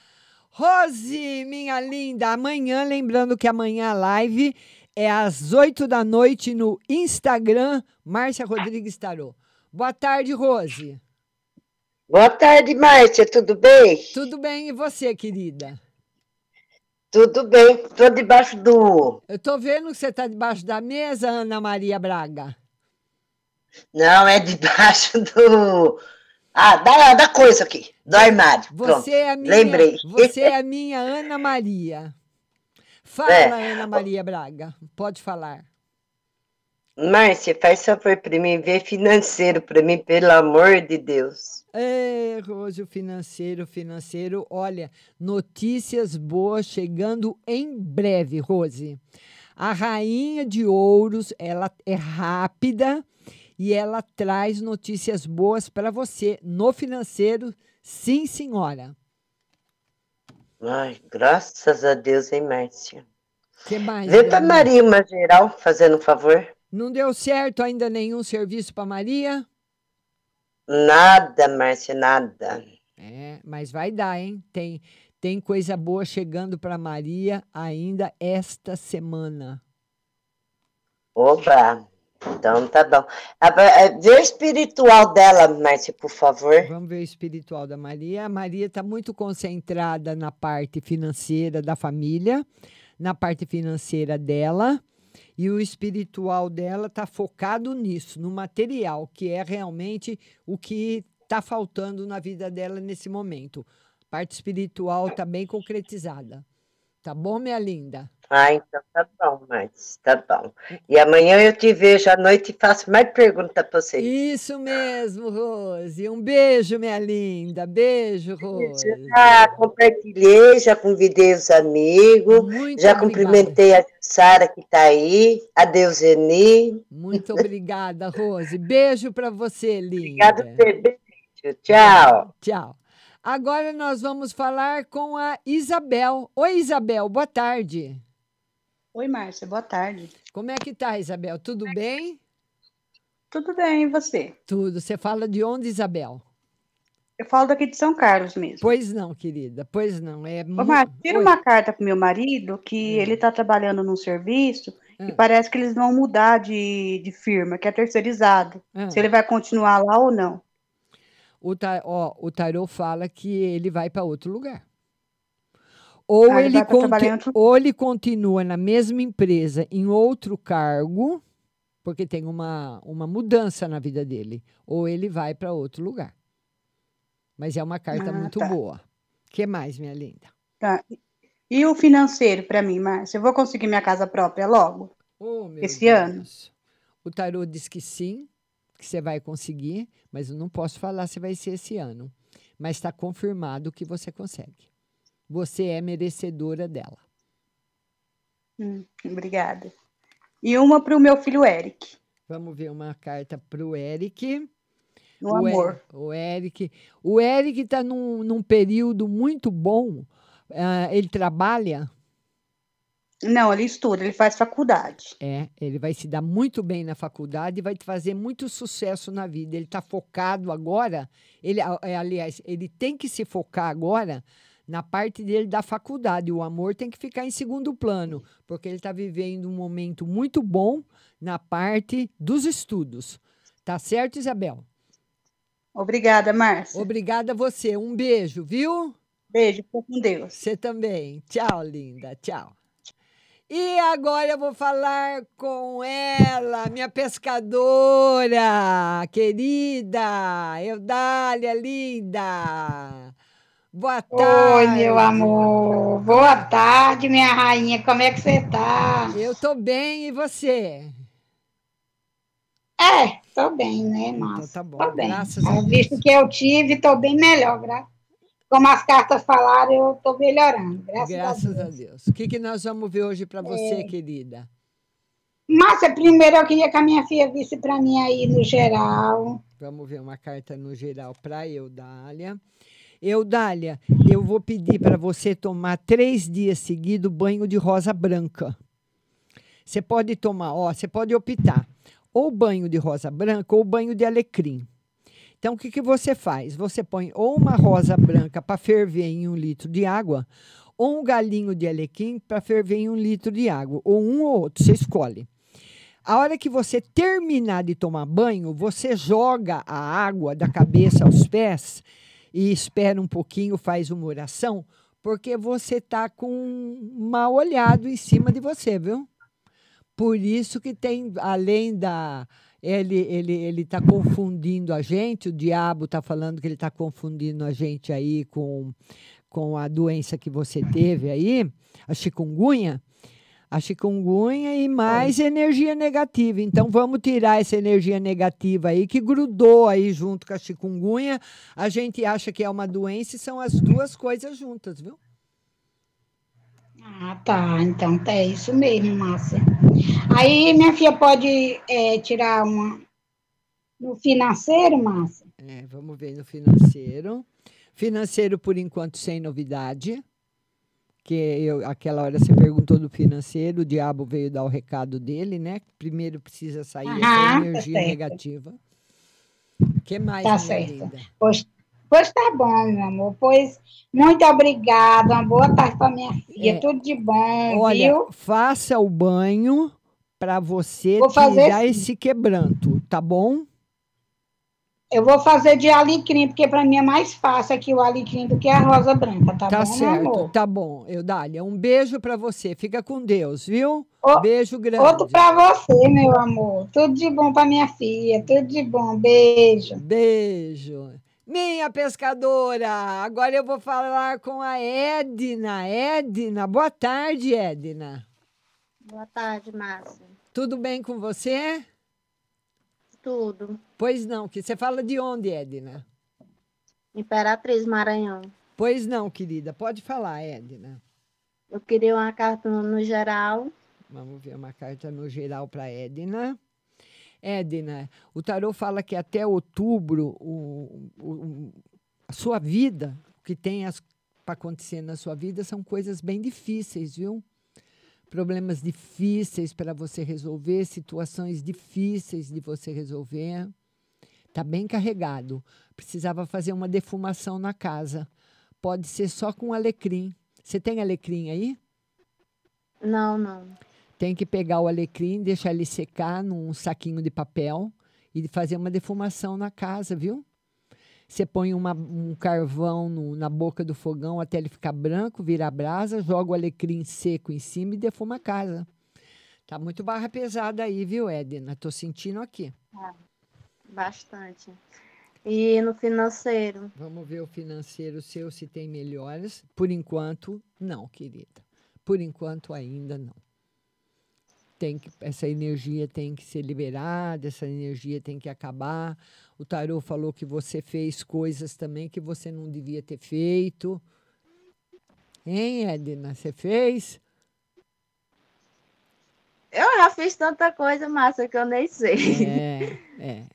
[0.50, 4.56] Rose, minha linda, amanhã, lembrando que amanhã a live
[4.96, 9.36] é às 8 da noite no Instagram, Márcia Rodrigues Tarô.
[9.72, 11.00] Boa tarde, Rose.
[12.10, 13.98] Boa tarde, Márcia, tudo bem?
[14.14, 15.80] Tudo bem, e você, querida?
[17.12, 19.22] Tudo bem, estou debaixo do.
[19.28, 22.55] Eu tô vendo que você está debaixo da mesa, Ana Maria Braga.
[23.93, 25.99] Não, é debaixo do.
[26.53, 28.66] Ah, da, da coisa aqui, do armário.
[28.76, 29.97] Pronto, Você é a minha, lembrei.
[30.03, 32.14] Você é a minha Ana Maria.
[33.03, 33.72] Fala, É.
[33.72, 34.76] Ana Maria Braga.
[34.95, 35.66] Pode falar.
[37.02, 41.64] Márcia, faz favor para mim, ver financeiro para mim, pelo amor de Deus.
[41.72, 44.45] É, Rose, o financeiro, financeiro.
[44.50, 49.00] Olha, notícias boas chegando em breve, Rose.
[49.56, 53.06] A rainha de ouros, ela é rápida
[53.58, 57.56] e ela traz notícias boas para você no financeiro.
[57.82, 58.93] Sim, senhora.
[60.62, 63.06] Ai, graças a Deus, hein, Márcia?
[63.66, 64.12] que mais?
[64.12, 64.41] Vê para?
[64.41, 66.45] Maria uma geral, fazendo um favor.
[66.72, 69.45] Não deu certo ainda nenhum serviço para Maria?
[70.67, 72.63] Nada, Márcia, nada.
[72.95, 74.43] É, mas vai dar, hein?
[74.53, 74.80] Tem,
[75.20, 79.59] tem coisa boa chegando para Maria ainda esta semana.
[81.15, 81.88] Oba,
[82.22, 83.03] então tá bom.
[83.99, 86.67] Vê o espiritual dela, Márcia, por favor.
[86.67, 88.26] Vamos ver o espiritual da Maria.
[88.26, 92.45] A Maria está muito concentrada na parte financeira da família,
[92.99, 94.80] na parte financeira dela,
[95.40, 101.42] e o espiritual dela está focado nisso, no material, que é realmente o que está
[101.42, 103.66] faltando na vida dela nesse momento.
[104.02, 106.46] A parte espiritual está bem concretizada.
[107.02, 108.10] Tá bom, minha linda?
[108.30, 110.52] Ah, então tá bom, Martes, tá bom.
[110.88, 114.00] E amanhã eu te vejo à noite e faço mais perguntas para você.
[114.00, 116.08] Isso mesmo, Rose.
[116.08, 117.66] Um beijo, minha linda.
[117.66, 118.86] Beijo, Rose.
[119.08, 123.00] Já compartilhei, já convidei os amigos, Muito já obrigada.
[123.00, 126.86] cumprimentei a Sara que está aí, a Deuseni.
[126.91, 128.60] Muito obrigada, Rose.
[128.60, 130.30] Beijo para você, linda.
[130.30, 131.58] Obrigado, beijo.
[131.64, 132.36] Tchau.
[132.41, 132.79] Tchau.
[133.22, 136.32] Agora nós vamos falar com a Isabel.
[136.34, 138.01] Oi, Isabel, boa tarde.
[138.93, 140.09] Oi, Márcia, boa tarde.
[140.32, 141.38] Como é que tá, Isabel?
[141.38, 142.17] Tudo bem?
[143.30, 144.36] Tudo bem, e você?
[144.47, 144.80] Tudo.
[144.80, 146.22] Você fala de onde, Isabel?
[147.17, 148.59] Eu falo daqui de São Carlos mesmo.
[148.61, 149.67] Pois não, querida.
[149.70, 150.26] Pois não.
[150.26, 154.74] É Ô, Márcia, tira uma carta pro meu marido que ele tá trabalhando num serviço
[154.97, 158.61] e parece que eles vão mudar de, de firma, que é terceirizado.
[158.74, 158.89] Ah.
[158.89, 160.41] Se ele vai continuar lá ou não.
[161.42, 164.68] O, ta, ó, o tarô fala que ele vai para outro lugar.
[166.08, 171.24] Ou, Ah, ele ele conti- ou ele continua na mesma empresa, em outro cargo,
[171.84, 174.44] porque tem uma, uma mudança na vida dele.
[174.66, 176.16] Ou ele vai para outro lugar.
[177.38, 178.48] Mas é uma carta Ah, muito tá.
[178.48, 178.76] boa.
[179.28, 180.28] O que mais, minha linda?
[180.58, 180.84] Tá.
[181.50, 183.18] E o financeiro para mim, Márcia?
[183.18, 184.96] Eu vou conseguir minha casa própria logo?
[185.20, 186.24] Oh, Esse ano?
[187.04, 188.28] O tarô diz que sim,
[188.80, 192.10] que você vai conseguir, mas eu não posso falar se vai ser esse ano.
[192.58, 194.70] Mas está confirmado que você consegue.
[195.30, 196.98] Você é merecedora dela.
[198.58, 199.72] Hum, obrigada.
[200.42, 201.98] E uma para o meu filho Eric.
[202.28, 204.50] Vamos ver uma carta para o Eric.
[205.22, 205.84] No o amor.
[205.94, 206.72] o Eric.
[207.04, 210.06] O Eric está num, num período muito bom.
[210.52, 211.90] Ah, ele trabalha.
[213.22, 215.15] Não, ele estuda, ele faz faculdade.
[215.20, 219.28] É, ele vai se dar muito bem na faculdade e vai fazer muito sucesso na
[219.28, 219.57] vida.
[219.57, 221.09] Ele está focado agora.
[221.43, 224.24] Ele, é, aliás, ele tem que se focar agora
[224.65, 226.32] na parte dele da faculdade.
[226.32, 230.41] O amor tem que ficar em segundo plano, porque ele está vivendo um momento muito
[230.41, 230.82] bom
[231.20, 233.20] na parte dos estudos.
[233.65, 234.63] Tá certo, Isabel?
[235.74, 236.82] Obrigada, Márcia.
[236.82, 237.76] Obrigada a você.
[237.76, 238.95] Um beijo, viu?
[239.30, 240.34] Beijo, fica com Deus.
[240.34, 241.22] Você também.
[241.30, 242.15] Tchau, linda.
[242.15, 242.59] Tchau.
[243.52, 248.38] E agora eu vou falar com ela, minha pescadora
[249.12, 253.12] querida, Eudália linda.
[253.74, 254.54] Boa tarde.
[254.54, 256.00] Oi, meu amor.
[256.02, 257.82] Boa tarde, minha rainha.
[257.82, 259.10] Como é que você tá?
[259.18, 260.93] Eu tô bem e você?
[262.80, 264.43] É, tô bem, né, Márcia?
[264.43, 265.08] Então tá bom, Tô bem.
[265.08, 265.66] graças a Deus.
[265.66, 267.88] Visto que eu tive, tô bem melhor, gra...
[268.50, 272.08] Como as cartas falaram, eu tô melhorando, graças, Graças a a Deus.
[272.08, 273.84] O que, que nós vamos ver hoje para você, É.
[273.84, 274.50] querida?
[275.47, 279.43] Márcia, primeiro eu queria que a minha filha visse pra mim aí no geral.
[279.60, 282.39] Vamos ver uma carta no geral para Eudália.
[283.02, 283.80] Eudália,
[284.12, 288.56] eu vou pedir para você tomar três dias seguidos banho de rosa branca.
[289.66, 291.68] Você pode tomar, ó, você pode optar
[292.14, 294.68] ou banho de rosa branca ou banho de alecrim.
[295.40, 296.54] Então, o que, que você faz?
[296.54, 300.28] Você põe ou uma rosa branca para ferver em um litro de água,
[300.78, 304.42] ou um galinho de alecrim para ferver em um litro de água, ou um ou
[304.42, 305.28] outro, você escolhe.
[306.04, 311.26] A hora que você terminar de tomar banho, você joga a água da cabeça aos
[311.26, 311.84] pés
[312.34, 314.66] e espera um pouquinho, faz uma oração,
[315.02, 319.08] porque você está com um mal olhado em cima de você, viu?
[319.96, 322.28] Por isso que tem, além da.
[322.62, 327.43] Ele ele ele está confundindo a gente, o diabo está falando que ele está confundindo
[327.45, 328.74] a gente aí com,
[329.30, 331.49] com a doença que você teve aí,
[331.88, 332.82] a chikungunya
[333.51, 336.41] a chikungunya e mais energia negativa.
[336.41, 341.20] Então vamos tirar essa energia negativa aí que grudou aí junto com a chikungunya.
[341.55, 344.99] A gente acha que é uma doença e são as duas coisas juntas, viu?
[347.02, 347.62] Ah, tá.
[347.62, 349.40] Então é isso mesmo, Márcia.
[350.18, 352.82] Aí minha filha pode é, tirar uma
[353.80, 355.26] no financeiro, Márcia?
[355.38, 357.26] É, vamos ver no financeiro.
[357.74, 360.04] Financeiro, por enquanto, sem novidade.
[361.04, 365.40] Que eu, aquela hora você perguntou do financeiro, o diabo veio dar o recado dele,
[365.40, 365.62] né?
[365.78, 367.88] Primeiro precisa sair essa Aham, tá energia certo.
[367.88, 368.54] negativa.
[369.62, 370.72] O que mais, Tá certo.
[370.72, 371.00] linda?
[371.18, 371.48] Pois,
[371.90, 373.16] pois tá bom, meu amor.
[373.20, 373.60] Pois
[373.94, 375.14] muito obrigada.
[375.14, 376.52] Uma boa tarde para minha filha.
[376.52, 378.08] É, Tudo de bom, Olha, viu?
[378.12, 379.72] faça o banho
[380.20, 381.70] para você Vou tirar sim.
[381.70, 383.44] esse quebranto, tá bom?
[384.92, 388.40] Eu vou fazer de alecrim, porque para mim é mais fácil aqui o alecrim do
[388.40, 390.32] que a rosa branca, tá, Tá bom, meu certo, amor?
[390.32, 391.44] tá bom, Eudália.
[391.44, 392.56] Um beijo para você.
[392.56, 393.86] Fica com Deus, viu?
[394.02, 394.84] Ô, beijo grande.
[394.84, 396.68] Outro para você, meu amor.
[396.74, 398.24] Tudo de bom para minha filha.
[398.26, 398.98] Tudo de bom.
[398.98, 399.76] Beijo.
[399.76, 400.92] Beijo.
[401.30, 402.68] Minha pescadora,
[403.04, 405.64] agora eu vou falar com a Edna.
[405.68, 408.04] Edna, boa tarde, Edna.
[408.80, 410.08] Boa tarde, Márcia.
[410.34, 411.64] Tudo bem com você?
[413.00, 413.60] Tudo.
[413.78, 415.86] Pois não, que você fala de onde, Edna?
[416.96, 418.24] Imperatriz Maranhão.
[418.58, 420.82] Pois não, querida, pode falar, Edna.
[421.48, 423.52] Eu queria uma carta no, geral.
[423.88, 426.40] Vamos ver uma carta no geral para Edna.
[427.22, 431.53] Edna, o tarô fala que até outubro o, o-
[432.07, 433.63] a sua vida, o que tem
[434.26, 437.24] para acontecer na sua vida são coisas bem difíceis, viu?
[438.09, 443.47] Problemas difíceis para você resolver, situações difíceis de você resolver.
[444.34, 445.43] Tá bem carregado.
[445.76, 448.07] Precisava fazer uma defumação na casa.
[448.61, 450.15] Pode ser só com alecrim.
[450.43, 451.57] Você tem alecrim aí?
[452.82, 453.55] Não, não.
[454.00, 457.70] Tem que pegar o alecrim, deixar ele secar num saquinho de papel
[458.16, 460.26] e fazer uma defumação na casa, viu?
[461.06, 465.47] Você põe uma- um carvão no- na boca do fogão até ele ficar branco, vira
[465.47, 468.66] a brasa, joga o alecrim seco em cima e defuma a casa.
[469.45, 471.54] Tá muito barra pesada aí, viu, Edna?
[471.58, 472.54] Tô sentindo aqui.
[472.74, 472.95] Ah,
[473.68, 474.50] bastante.
[475.26, 476.72] E no financeiro?
[476.74, 479.43] Vamos ver o financeiro seu se tem melhoras.
[479.58, 481.43] Por enquanto, não, querida.
[481.84, 483.16] Por enquanto, ainda não.
[484.60, 488.97] Tem que, essa energia tem que ser liberada, essa energia tem que acabar.
[489.38, 493.82] O tarô falou que você fez coisas também que você não devia ter feito.
[495.26, 496.14] Hein, Edna?
[496.14, 496.99] Você fez?
[499.49, 501.95] Eu já fiz tanta coisa, Márcia, que eu nem sei.
[502.28, 503.26] É, é.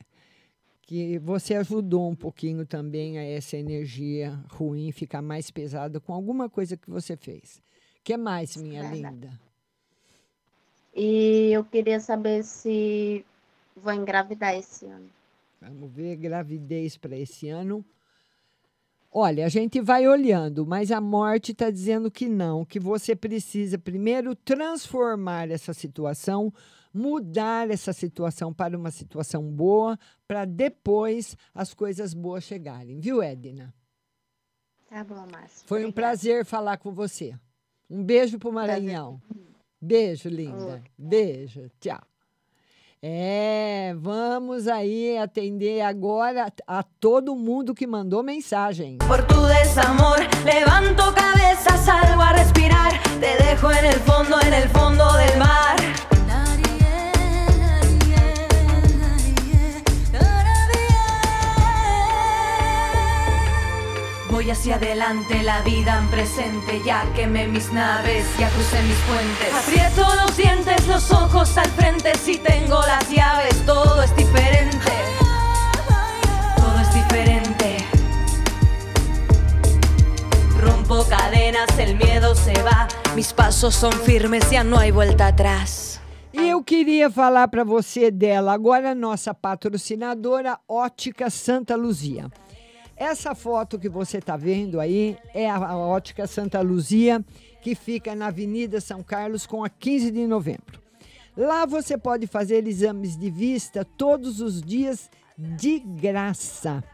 [0.82, 6.50] Que você ajudou um pouquinho também a essa energia ruim ficar mais pesada com alguma
[6.50, 7.62] coisa que você fez.
[8.00, 9.14] O que mais, minha Verdade.
[9.14, 9.43] linda?
[10.94, 13.24] E eu queria saber se
[13.76, 15.10] vou engravidar esse ano.
[15.60, 17.84] Vamos ver gravidez para esse ano.
[19.10, 23.78] Olha, a gente vai olhando, mas a morte está dizendo que não, que você precisa
[23.78, 26.52] primeiro transformar essa situação,
[26.92, 33.72] mudar essa situação para uma situação boa, para depois as coisas boas chegarem, viu, Edna?
[34.88, 35.66] Tá bom, Márcia.
[35.66, 37.38] Foi um prazer falar com você.
[37.88, 39.22] Um beijo para o Maranhão.
[39.84, 40.82] Beijo, linda.
[40.96, 41.70] Beijo.
[41.78, 42.00] Tchau.
[43.02, 48.96] É, vamos aí atender agora a todo mundo que mandou mensagem.
[49.06, 52.92] Por tu desamor levanto cabeza, salgo a respirar.
[53.20, 55.83] Te dejo en el fondo, en el fondo del mar.
[64.54, 66.80] Hacia adelante, la vida en presente.
[66.86, 69.52] Ya quemé mis naves, ya crucé mis puentes.
[69.52, 72.12] Aprieto los dientes, los ojos al frente.
[72.16, 74.92] Si tengo las llaves, todo es diferente.
[76.56, 77.76] Todo es diferente.
[80.60, 82.86] Rompo cadenas, el miedo se va.
[83.16, 86.00] Mis pasos son firmes, ya no hay vuelta atrás.
[86.32, 92.28] E eu queria falar para você dela agora, nossa patrocinadora Ótica Santa Luzia.
[92.96, 97.24] Essa foto que você está vendo aí é a Ótica Santa Luzia,
[97.60, 100.80] que fica na Avenida São Carlos com a 15 de novembro.
[101.36, 106.84] Lá você pode fazer exames de vista todos os dias de graça.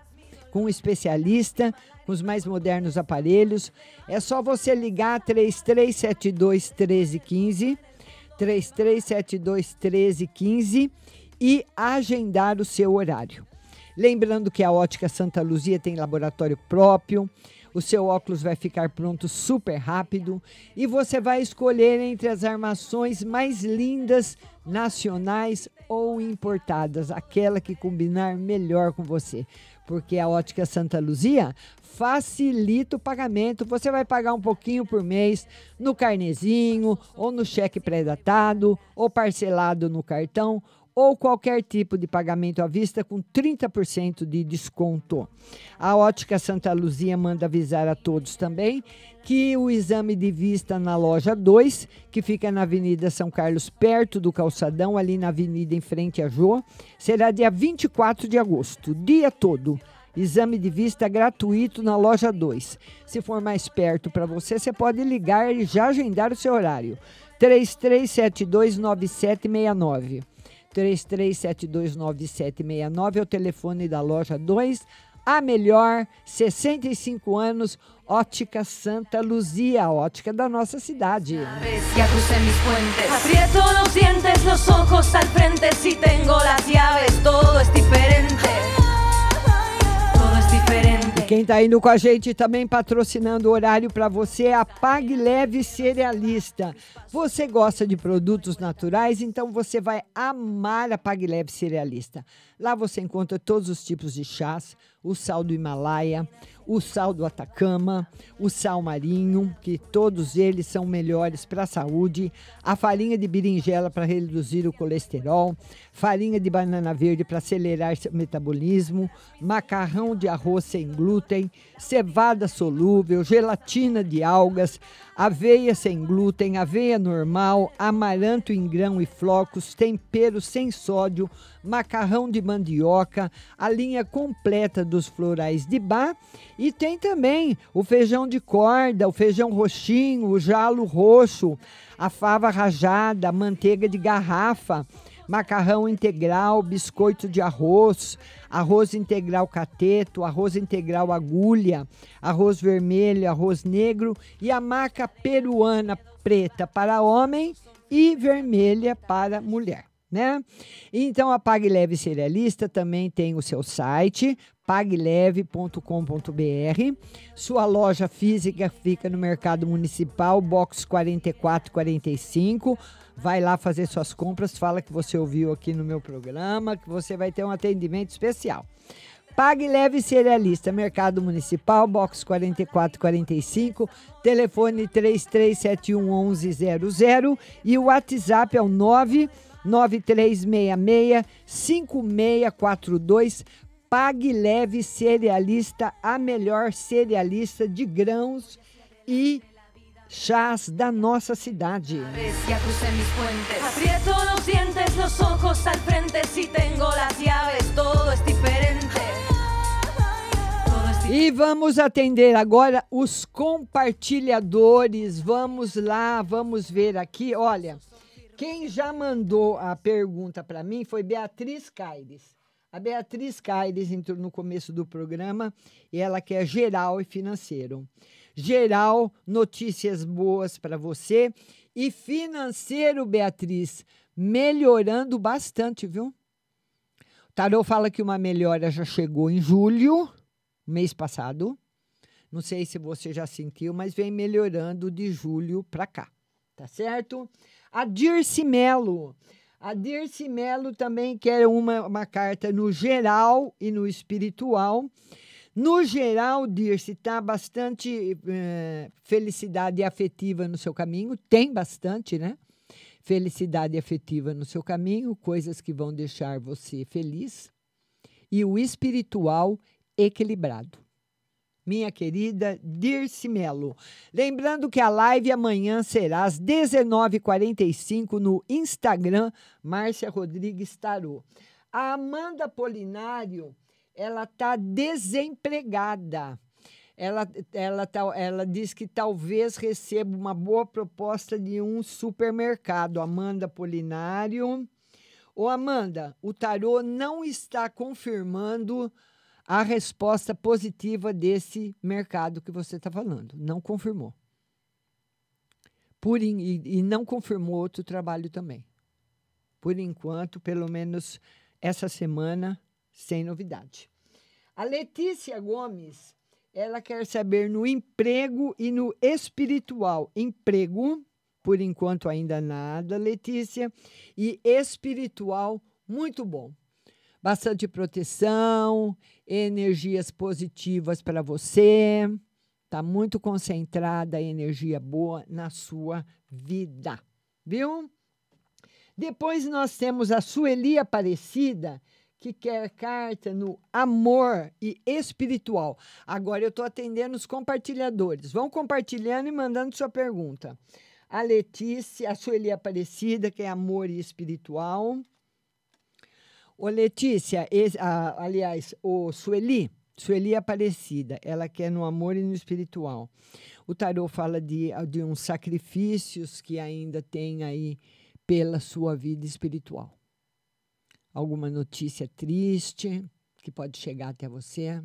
[0.51, 1.75] Com um especialista,
[2.07, 3.71] com os mais modernos aparelhos.
[4.09, 7.79] É só você ligar 3372 1315,
[8.39, 10.91] 3372 1315
[11.39, 13.50] e agendar o seu horário.
[13.97, 17.29] Lembrando que a Ótica Santa Luzia tem laboratório próprio,
[17.73, 20.43] o seu óculos vai ficar pronto super rápido
[20.77, 24.37] e você vai escolher entre as armações mais lindas,
[24.67, 29.47] nacionais ou importadas, aquela que combinar melhor com você.
[29.87, 33.65] Porque a Ótica Santa Luzia facilita o pagamento.
[33.65, 35.47] Você vai pagar um pouquinho por mês
[35.79, 40.63] no carnezinho, ou no cheque pré-datado, ou parcelado no cartão,
[41.01, 45.27] ou qualquer tipo de pagamento à vista com 30% de desconto.
[45.79, 48.85] A Ótica Santa Luzia manda avisar a todos também
[49.23, 54.21] que o exame de vista na loja 2, que fica na Avenida São Carlos, perto
[54.21, 56.63] do calçadão, ali na avenida em frente a Jô,
[56.99, 59.81] será dia 24 de agosto, dia todo.
[60.15, 62.79] Exame de vista gratuito na loja 2.
[63.07, 66.99] Se for mais perto para você, você pode ligar e já agendar o seu horário.
[67.41, 70.30] 33729769.
[70.75, 74.81] 33729769 é o telefone da loja 2.
[75.25, 81.37] A melhor, 65 anos, Ótica Santa Luzia, ótica da nossa cidade.
[81.97, 83.09] Ya crucé mis puentes.
[83.09, 85.73] Aprieto los dientes, los ojos al frente.
[85.77, 88.35] Si tengo las llaves, todo es diferente.
[90.13, 91.23] Todo es diferente.
[91.29, 95.15] Quem está indo com a gente também patrocinando o horário para você é a Pag
[95.15, 96.75] Leve Cerealista.
[97.13, 102.25] Você gosta de produtos naturais, então você vai amar a Pag Leve Cerealista.
[102.57, 106.29] Lá você encontra todos os tipos de chás, o sal do Himalaia,
[106.67, 108.07] o sal do Atacama,
[108.39, 112.33] o sal marinho, que todos eles são melhores para a saúde,
[112.63, 115.57] a farinha de berinjela para reduzir o colesterol,
[115.93, 123.25] farinha de banana verde para acelerar seu metabolismo, macarrão de arroz sem glúten, cevada solúvel,
[123.25, 124.79] gelatina de algas,
[125.17, 131.29] aveia sem glúten, aveia normal, amaranto em grão e flocos, tempero sem sódio,
[131.65, 136.17] macarrão de mandioca, a linha completa dos florais de bar
[136.59, 141.59] e tem também o feijão de corda, o feijão roxinho, o jalo roxo,
[141.99, 144.87] a fava rajada, a manteiga de garrafa,
[145.27, 148.19] macarrão integral, biscoito de arroz,
[148.51, 151.87] arroz integral cateto, arroz integral agulha,
[152.21, 157.55] arroz vermelho, arroz negro e a maca peruana preta para homem
[157.91, 159.85] e vermelha para mulher.
[160.11, 160.43] Né?
[160.93, 164.37] Então a Pague Leve Cerealista também tem o seu site
[164.67, 165.81] pagleve.com.br.
[167.35, 172.79] Sua loja física fica no Mercado Municipal, box 4445.
[173.17, 177.17] Vai lá fazer suas compras, fala que você ouviu aqui no meu programa, que você
[177.17, 178.67] vai ter um atendimento especial.
[179.37, 183.89] Pague Leve Cerealista, Mercado Municipal, box 4445,
[184.23, 193.45] telefone 3371 1100 e o WhatsApp é o 99366 5642.
[193.89, 198.59] Pague Leve Cerealista, a melhor cerealista de grãos
[199.07, 199.41] e
[200.13, 202.03] chás da nossa cidade.
[211.09, 215.21] E vamos atender agora os compartilhadores.
[215.21, 217.37] Vamos lá, vamos ver aqui.
[217.37, 217.79] Olha,
[218.37, 222.37] quem já mandou a pergunta para mim foi Beatriz Caires.
[222.73, 225.55] A Beatriz Caires entrou no começo do programa
[225.93, 227.89] e ela quer geral e financeiro.
[228.35, 231.33] Geral, notícias boas para você.
[231.75, 233.85] E financeiro, Beatriz,
[234.17, 236.07] melhorando bastante, viu?
[237.29, 240.09] O Tarô fala que uma melhora já chegou em julho,
[240.67, 241.59] mês passado.
[242.31, 246.11] Não sei se você já sentiu, mas vem melhorando de julho para cá.
[246.55, 247.29] Tá certo?
[247.73, 249.17] A Dirce Melo.
[249.59, 254.91] A Dirce Melo também quer uma, uma carta no geral e no espiritual.
[255.55, 261.17] No geral, Dirce, está bastante eh, felicidade afetiva no seu caminho.
[261.29, 262.39] Tem bastante, né?
[263.03, 267.51] Felicidade afetiva no seu caminho, coisas que vão deixar você feliz.
[268.31, 269.59] E o espiritual
[269.99, 270.79] equilibrado.
[271.67, 273.77] Minha querida Dirce Melo.
[274.15, 279.33] Lembrando que a live amanhã será às 19h45 no Instagram,
[279.63, 281.25] Márcia Rodrigues Tarô.
[281.73, 283.55] A Amanda Polinário
[284.01, 286.41] ela está desempregada.
[286.97, 293.01] Ela, ela, tá, ela diz que talvez receba uma boa proposta de um supermercado.
[293.01, 294.67] Amanda Polinário.
[295.35, 298.91] Ô, Amanda, o tarô não está confirmando
[299.47, 303.35] a resposta positiva desse mercado que você está falando.
[303.37, 304.15] Não confirmou.
[306.01, 308.65] Por in, e, e não confirmou outro trabalho também.
[309.61, 311.21] Por enquanto, pelo menos
[311.61, 312.59] essa semana,
[312.91, 313.90] sem novidade.
[314.61, 316.15] A Letícia Gomes,
[316.53, 320.13] ela quer saber no emprego e no espiritual.
[320.15, 321.03] Emprego,
[321.43, 323.73] por enquanto ainda nada, Letícia,
[324.15, 326.53] e espiritual, muito bom.
[327.23, 328.95] Bastante proteção,
[329.27, 332.03] energias positivas para você.
[332.67, 337.03] Está muito concentrada a energia boa na sua vida,
[337.47, 337.91] viu?
[338.95, 341.81] Depois nós temos a Sueli Aparecida,
[342.21, 345.79] que quer carta no amor e espiritual.
[346.07, 348.31] Agora eu estou atendendo os compartilhadores.
[348.31, 350.57] Vão compartilhando e mandando sua pergunta.
[351.09, 355.01] A Letícia, a Sueli Aparecida, que é amor e espiritual.
[356.59, 362.35] Ô Letícia, esse, a, aliás, o Sueli, Sueli Aparecida, ela quer no amor e no
[362.35, 363.09] espiritual.
[363.67, 367.79] O tarô fala de, de uns sacrifícios que ainda tem aí
[368.27, 370.00] pela sua vida espiritual
[371.13, 373.05] alguma notícia triste
[373.43, 374.83] que pode chegar até você,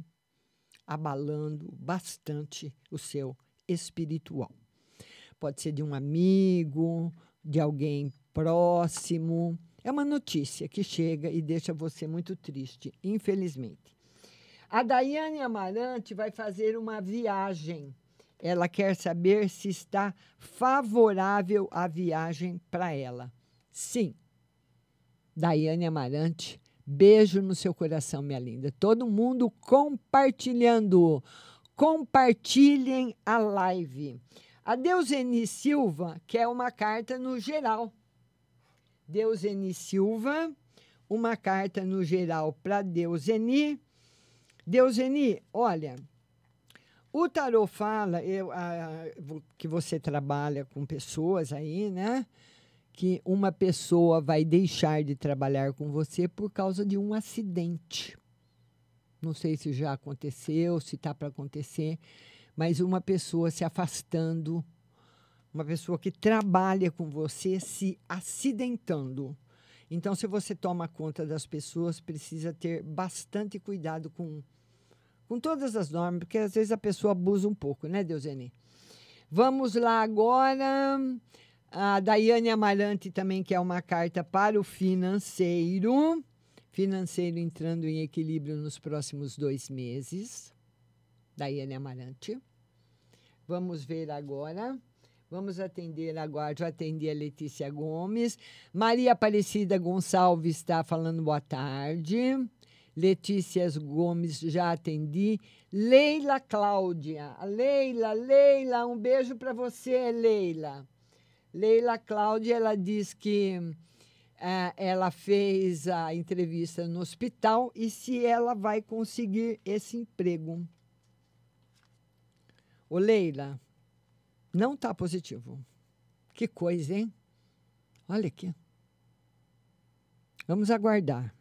[0.86, 3.36] abalando bastante o seu
[3.68, 4.52] espiritual.
[5.40, 7.14] Pode ser de um amigo,
[7.44, 9.58] de alguém próximo.
[9.84, 13.96] É uma notícia que chega e deixa você muito triste, infelizmente.
[14.70, 17.96] A Daiane Amarante vai fazer uma viagem.
[18.40, 23.32] Ela quer saber se está favorável a viagem para ela.
[23.72, 24.16] Sim.
[25.36, 28.72] Daiane Amarante, beijo no seu coração, minha linda.
[28.80, 31.24] Todo mundo compartilhando.
[31.76, 34.20] Compartilhem a live.
[34.64, 37.92] A Deuseni Silva quer uma carta no geral.
[39.08, 40.52] Deuseni Silva,
[41.10, 43.80] uma carta no geral para Deuseni.
[44.66, 45.96] Deuseni, olha,
[47.14, 48.50] o tarô fala eu,
[49.20, 52.26] vo- que você trabalha com pessoas aí, né?
[52.96, 58.18] Que uma pessoa vai deixar de trabalhar com você por causa de um acidente.
[59.22, 62.00] Não sei se já aconteceu, se está para acontecer,
[62.56, 64.64] mas uma pessoa se afastando,
[65.54, 69.36] uma pessoa que trabalha com você se acidentando.
[69.90, 74.42] Então, se você toma conta das pessoas, precisa ter bastante cuidado com,
[75.28, 78.54] com todas as normas, porque às vezes a pessoa abusa um pouco, né, Deuseni?
[79.30, 81.00] Vamos lá agora.
[81.78, 86.24] A Daiane Amarante também quer uma carta para o financeiro.
[86.72, 90.54] Financeiro entrando em equilíbrio nos próximos dois meses.
[91.36, 92.40] Daiane Amarante.
[93.46, 94.80] Vamos ver agora.
[95.30, 96.56] Vamos atender agora.
[96.58, 98.38] Já atendi a Letícia Gomes.
[98.74, 102.38] Maria Aparecida Gonçalves está falando boa tarde.
[102.96, 105.42] Letícia Gomes, já atendi.
[105.74, 107.36] Leila Cláudia.
[107.44, 110.88] Leila, Leila, um beijo para você, Leila.
[111.56, 113.54] Leila Cláudia, ela diz que
[114.38, 120.68] ah, ela fez a entrevista no hospital e se ela vai conseguir esse emprego.
[122.90, 123.58] Ô, Leila,
[124.54, 125.58] não está positivo.
[126.34, 127.14] Que coisa, hein?
[128.06, 128.54] Olha aqui.
[130.46, 131.34] Vamos aguardar.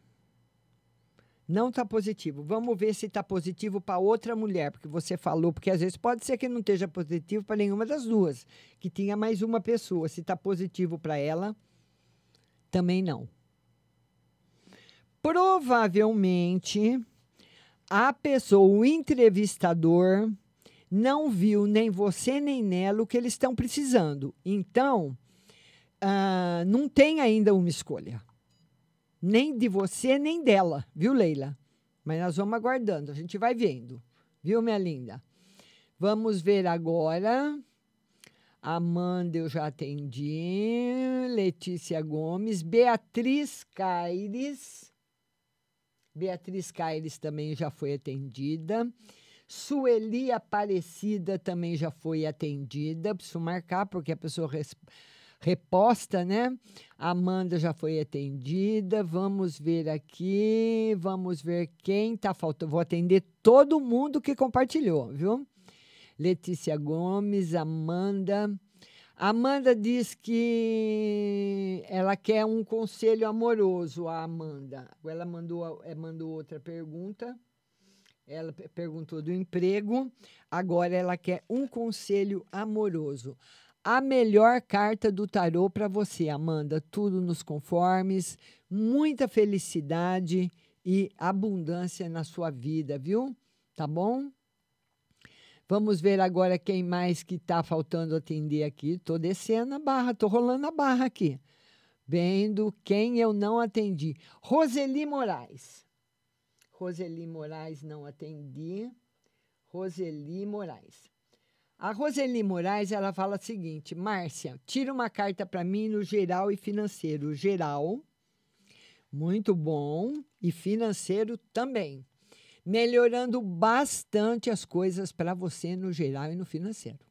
[1.47, 2.43] Não está positivo.
[2.43, 6.25] Vamos ver se está positivo para outra mulher, porque você falou, porque às vezes pode
[6.25, 8.47] ser que não esteja positivo para nenhuma das duas,
[8.79, 10.09] que tinha mais uma pessoa.
[10.09, 11.55] Se está positivo para ela,
[12.71, 13.29] também não.
[15.21, 16.99] Provavelmente
[17.89, 20.31] a pessoa, o entrevistador,
[20.89, 24.33] não viu nem você nem nela o que eles estão precisando.
[24.43, 25.15] Então,
[26.01, 28.21] ah, não tem ainda uma escolha.
[29.21, 31.57] Nem de você, nem dela, viu, Leila?
[32.03, 34.01] Mas nós vamos aguardando, a gente vai vendo,
[34.43, 35.21] viu, minha linda?
[35.97, 37.57] Vamos ver agora.
[38.61, 41.27] Amanda, eu já atendi.
[41.29, 42.61] Letícia Gomes.
[42.61, 44.91] Beatriz Caires.
[46.13, 48.91] Beatriz Caires também já foi atendida.
[49.47, 53.15] Sueli Aparecida também já foi atendida.
[53.15, 54.47] Preciso marcar, porque a pessoa
[55.45, 56.57] reposta, né?
[56.97, 59.03] Amanda já foi atendida.
[59.03, 60.95] Vamos ver aqui.
[60.97, 62.71] Vamos ver quem tá faltando.
[62.71, 65.45] Vou atender todo mundo que compartilhou, viu?
[66.17, 68.51] Letícia Gomes, Amanda.
[69.15, 74.89] Amanda diz que ela quer um conselho amoroso, a Amanda.
[75.05, 77.37] Ela mandou, eh, mandou outra pergunta.
[78.27, 80.11] Ela pe- perguntou do emprego.
[80.49, 83.37] Agora ela quer um conselho amoroso.
[83.87, 86.81] A melhor carta do tarô para você, Amanda.
[86.81, 88.35] Tudo nos conformes,
[88.67, 90.51] muita felicidade
[90.83, 93.37] e abundância na sua vida, viu?
[93.75, 94.31] Tá bom?
[95.69, 98.93] Vamos ver agora quem mais que está faltando atender aqui.
[98.93, 101.39] Estou descendo a barra, estou rolando a barra aqui.
[102.07, 104.15] Vendo quem eu não atendi.
[104.41, 105.85] Roseli Moraes.
[106.71, 108.91] Roseli Moraes não atendi.
[109.67, 111.14] Roseli Moraes.
[111.77, 116.49] A Roseli Moraes, ela fala o seguinte, Márcia, tira uma carta para mim no geral
[116.51, 117.33] e financeiro.
[117.33, 118.01] Geral,
[119.11, 122.05] muito bom, e financeiro também.
[122.65, 127.05] Melhorando bastante as coisas para você no geral e no financeiro.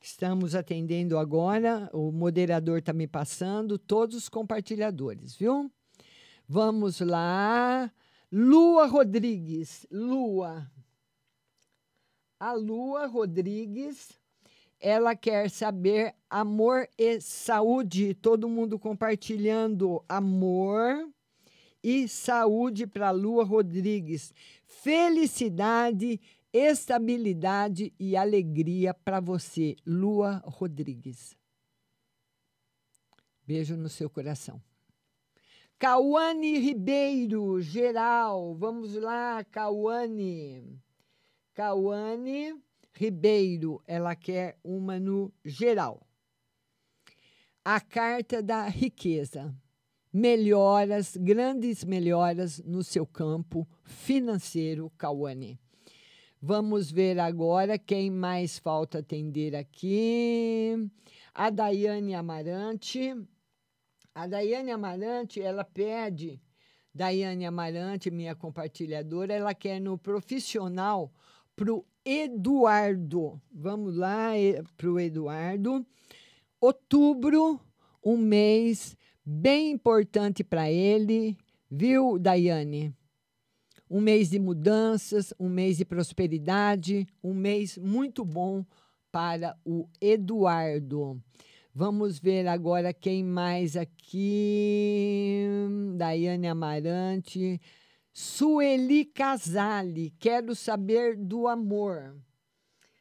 [0.00, 5.70] Estamos atendendo agora, o moderador está me passando, todos os compartilhadores, viu?
[6.48, 7.92] Vamos lá.
[8.32, 9.86] Lua Rodrigues.
[9.90, 10.70] Lua.
[12.40, 14.18] A Lua Rodrigues,
[14.80, 18.14] ela quer saber amor e saúde.
[18.14, 21.06] Todo mundo compartilhando amor
[21.84, 24.32] e saúde para Lua Rodrigues.
[24.64, 26.18] Felicidade,
[26.50, 31.36] estabilidade e alegria para você, Lua Rodrigues.
[33.46, 34.62] Beijo no seu coração.
[35.78, 38.54] Cauane Ribeiro, geral.
[38.54, 40.80] Vamos lá, Cauane.
[41.60, 42.54] Cauane
[42.94, 46.00] Ribeiro, ela quer uma no geral.
[47.62, 49.54] A carta da riqueza.
[50.10, 55.60] melhoras, grandes melhoras no seu campo financeiro, Cauane.
[56.40, 60.90] Vamos ver agora quem mais falta atender aqui.
[61.34, 63.14] A Daiane Amarante.
[64.14, 66.40] A Daiane Amarante, ela pede,
[66.94, 71.12] Daiane Amarante, minha compartilhadora, ela quer no profissional
[71.60, 73.38] para o Eduardo.
[73.52, 74.30] Vamos lá
[74.78, 75.86] para o Eduardo.
[76.58, 77.60] Outubro,
[78.02, 81.36] um mês bem importante para ele,
[81.70, 82.94] viu, Daiane?
[83.90, 88.64] Um mês de mudanças, um mês de prosperidade, um mês muito bom
[89.12, 91.22] para o Eduardo.
[91.74, 95.44] Vamos ver agora quem mais aqui.
[95.94, 97.60] Daiane Amarante.
[98.12, 102.16] Sueli Casale, quero saber do amor.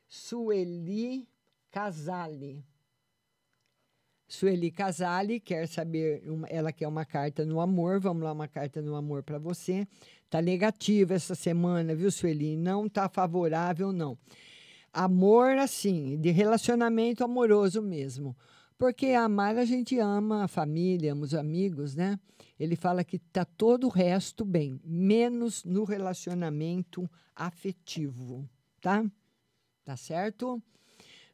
[0.08, 1.28] Sueli
[1.72, 2.64] Casale.
[4.28, 8.00] Sueli Casale quer saber, ela quer uma carta no amor.
[8.00, 9.88] Vamos lá, uma carta no amor para você.
[10.30, 12.56] Tá negativa essa semana, viu, Sueli?
[12.56, 14.16] Não tá favorável, não.
[14.94, 18.36] Amor, assim, de relacionamento amoroso mesmo.
[18.80, 22.18] Porque amar a gente ama a família, ama os amigos, né?
[22.58, 28.50] Ele fala que tá todo o resto bem, menos no relacionamento afetivo,
[28.80, 29.06] tá?
[29.84, 30.64] Tá certo?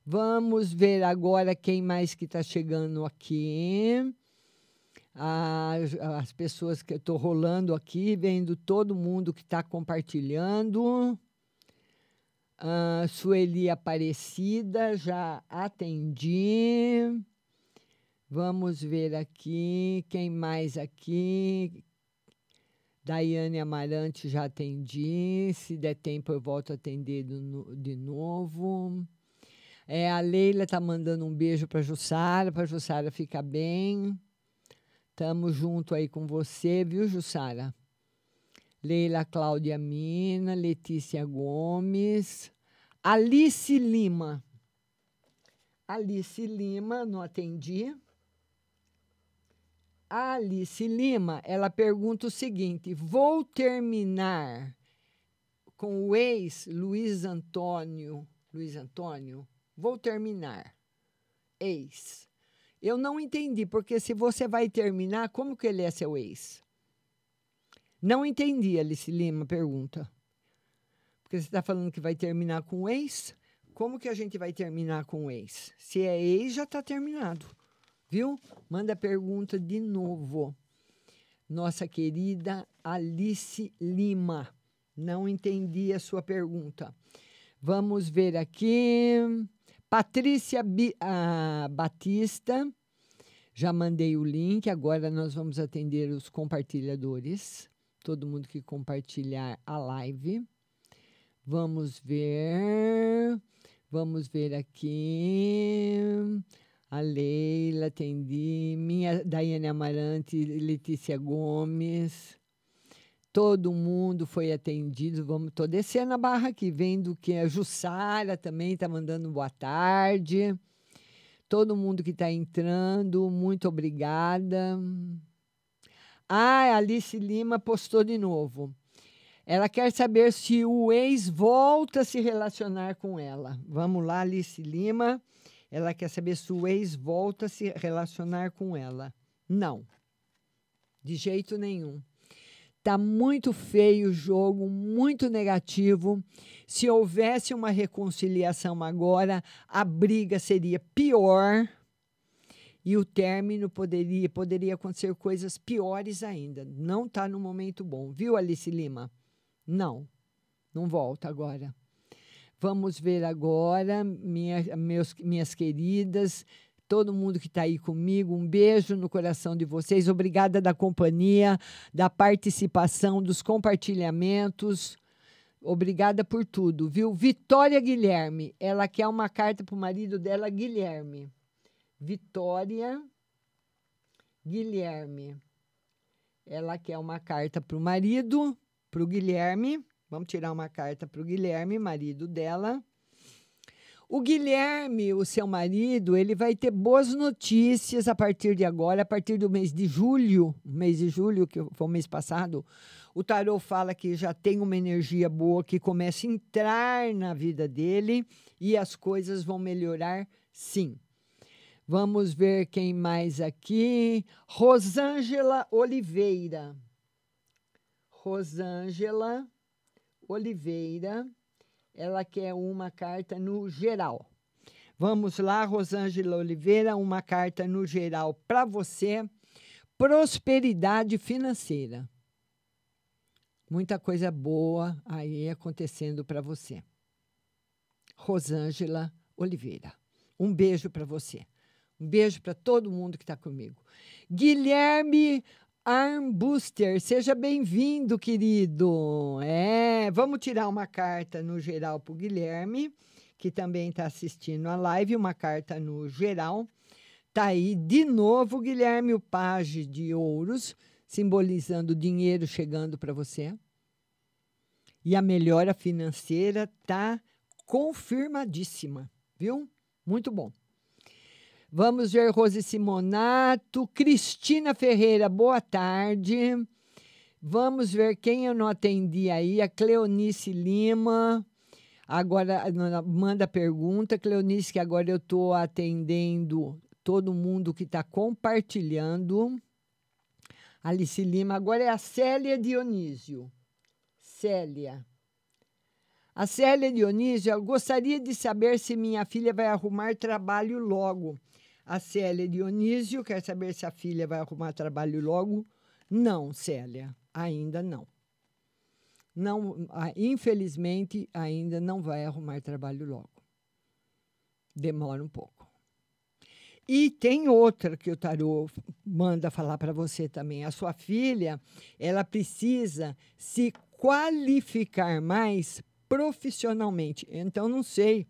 [0.04, 4.12] Vamos ver agora quem mais que está chegando aqui.
[5.14, 11.16] As, as pessoas que eu estou rolando aqui, vendo todo mundo que está compartilhando.
[12.60, 17.24] Uh, Sueli Aparecida, já atendi.
[18.36, 21.86] Vamos ver aqui, quem mais aqui?
[23.02, 25.54] Daiane Amarante, já atendi.
[25.54, 29.08] Se der tempo, eu volto a atender do, de novo.
[29.88, 34.20] É, a Leila está mandando um beijo para Jussara, para Jussara ficar bem.
[35.16, 37.74] Tamo junto aí com você, viu, Jussara?
[38.84, 42.52] Leila Cláudia Mina, Letícia Gomes,
[43.02, 44.44] Alice Lima.
[45.88, 47.96] Alice Lima, não atendi.
[50.10, 54.76] Alice Lima, ela pergunta o seguinte: vou terminar
[55.76, 60.74] com o ex Luiz Antônio, Luiz Antônio, Vou terminar.
[61.60, 62.30] Ex.
[62.82, 66.62] Eu não entendi, porque se você vai terminar, como que ele é seu ex?
[68.02, 70.10] Não entendi, Alice Lima pergunta.
[71.24, 73.36] Porque você está falando que vai terminar com o ex?
[73.74, 75.74] Como que a gente vai terminar com o ex?
[75.78, 77.46] Se é ex, já está terminado.
[78.10, 78.40] Viu?
[78.70, 80.56] Manda a pergunta de novo.
[81.50, 84.50] Nossa querida Alice Lima.
[84.96, 86.96] Não entendi a sua pergunta.
[87.62, 89.18] Vamos ver aqui.
[89.90, 92.68] Patrícia Bi, ah, Batista,
[93.54, 97.70] já mandei o link, agora nós vamos atender os compartilhadores,
[98.04, 100.44] todo mundo que compartilhar a live.
[101.46, 103.40] Vamos ver,
[103.90, 105.98] vamos ver aqui.
[106.90, 112.38] A Leila, atendi, minha Daiane Amarante, Letícia Gomes.
[113.34, 115.26] Todo mundo foi atendido.
[115.26, 120.58] Vamos, tô descendo a barra aqui, vendo que a Jussara também está mandando boa tarde.
[121.50, 124.80] Todo mundo que está entrando, muito obrigada.
[126.30, 128.74] Ah, Alice Lima postou de novo.
[129.46, 133.60] Ela quer saber se o ex volta a se relacionar com ela.
[133.68, 135.22] Vamos lá, Alice Lima.
[135.72, 139.14] Ela quer saber se o ex volta a se relacionar com ela.
[139.48, 139.86] Não.
[141.04, 142.02] De jeito nenhum.
[142.78, 146.24] Está muito feio o jogo, muito negativo.
[146.68, 151.68] Se houvesse uma reconciliação agora, a briga seria pior
[152.86, 156.64] e o término poderia, poderia acontecer coisas piores ainda.
[156.64, 159.12] Não está no momento bom, viu, Alice Lima?
[159.66, 160.08] Não,
[160.72, 161.74] não volta agora.
[162.60, 166.46] Vamos ver agora, minha, meus, minhas queridas,
[166.88, 168.36] todo mundo que está aí comigo.
[168.36, 170.08] Um beijo no coração de vocês.
[170.08, 171.60] Obrigada da companhia,
[171.94, 174.98] da participação, dos compartilhamentos.
[175.62, 177.14] Obrigada por tudo, viu?
[177.14, 181.32] Vitória Guilherme, ela quer uma carta para o marido dela, Guilherme.
[182.00, 183.02] Vitória
[184.46, 185.36] Guilherme.
[186.46, 188.56] Ela quer uma carta para o marido,
[188.92, 189.84] para o Guilherme.
[190.10, 192.84] Vamos tirar uma carta para o Guilherme, marido dela.
[194.08, 199.06] O Guilherme, o seu marido, ele vai ter boas notícias a partir de agora, a
[199.06, 202.64] partir do mês de julho, mês de julho, que foi o mês passado.
[203.16, 207.68] O tarô fala que já tem uma energia boa que começa a entrar na vida
[207.68, 208.24] dele
[208.60, 211.00] e as coisas vão melhorar sim.
[211.88, 214.24] Vamos ver quem mais aqui.
[214.48, 216.76] Rosângela Oliveira.
[218.10, 219.48] Rosângela
[220.28, 221.28] Oliveira.
[221.94, 224.30] Ela quer uma carta no geral.
[224.98, 229.30] Vamos lá, Rosângela Oliveira, uma carta no geral para você.
[229.98, 232.10] Prosperidade financeira.
[233.70, 236.84] Muita coisa boa aí acontecendo para você.
[238.16, 239.94] Rosângela Oliveira.
[240.40, 241.46] Um beijo para você.
[242.00, 243.82] Um beijo para todo mundo que está comigo.
[244.32, 245.44] Guilherme
[245.88, 249.40] Armbuster, seja bem-vindo, querido.
[249.44, 252.92] É, vamos tirar uma carta no geral para o Guilherme,
[253.38, 256.68] que também está assistindo a live, uma carta no geral.
[257.32, 260.76] Tá aí de novo, Guilherme, o paje de ouros,
[261.06, 263.54] simbolizando dinheiro chegando para você.
[265.04, 267.22] E a melhora financeira tá
[267.64, 269.08] confirmadíssima,
[269.38, 269.70] viu?
[270.04, 270.52] Muito bom.
[271.78, 276.66] Vamos ver Rose Simonato, Cristina Ferreira, boa tarde.
[277.42, 281.46] Vamos ver quem eu não atendi aí, a Cleonice Lima.
[282.08, 282.64] Agora
[283.06, 289.62] manda pergunta, Cleonice, que agora eu estou atendendo todo mundo que está compartilhando.
[290.82, 293.52] Alice Lima, agora é a Célia Dionísio.
[294.22, 295.06] Célia.
[296.34, 301.38] A Célia Dionísio, eu gostaria de saber se minha filha vai arrumar trabalho logo.
[301.86, 305.68] A Célia Dionísio quer saber se a filha vai arrumar trabalho logo.
[306.10, 308.08] Não, Célia, ainda não.
[309.36, 313.30] Não, infelizmente, ainda não vai arrumar trabalho logo.
[314.76, 315.70] Demora um pouco.
[316.88, 318.68] E tem outra que o tarô
[319.06, 320.66] manda falar para você também.
[320.66, 321.60] A sua filha,
[322.00, 327.28] ela precisa se qualificar mais profissionalmente.
[327.30, 328.28] Então, não sei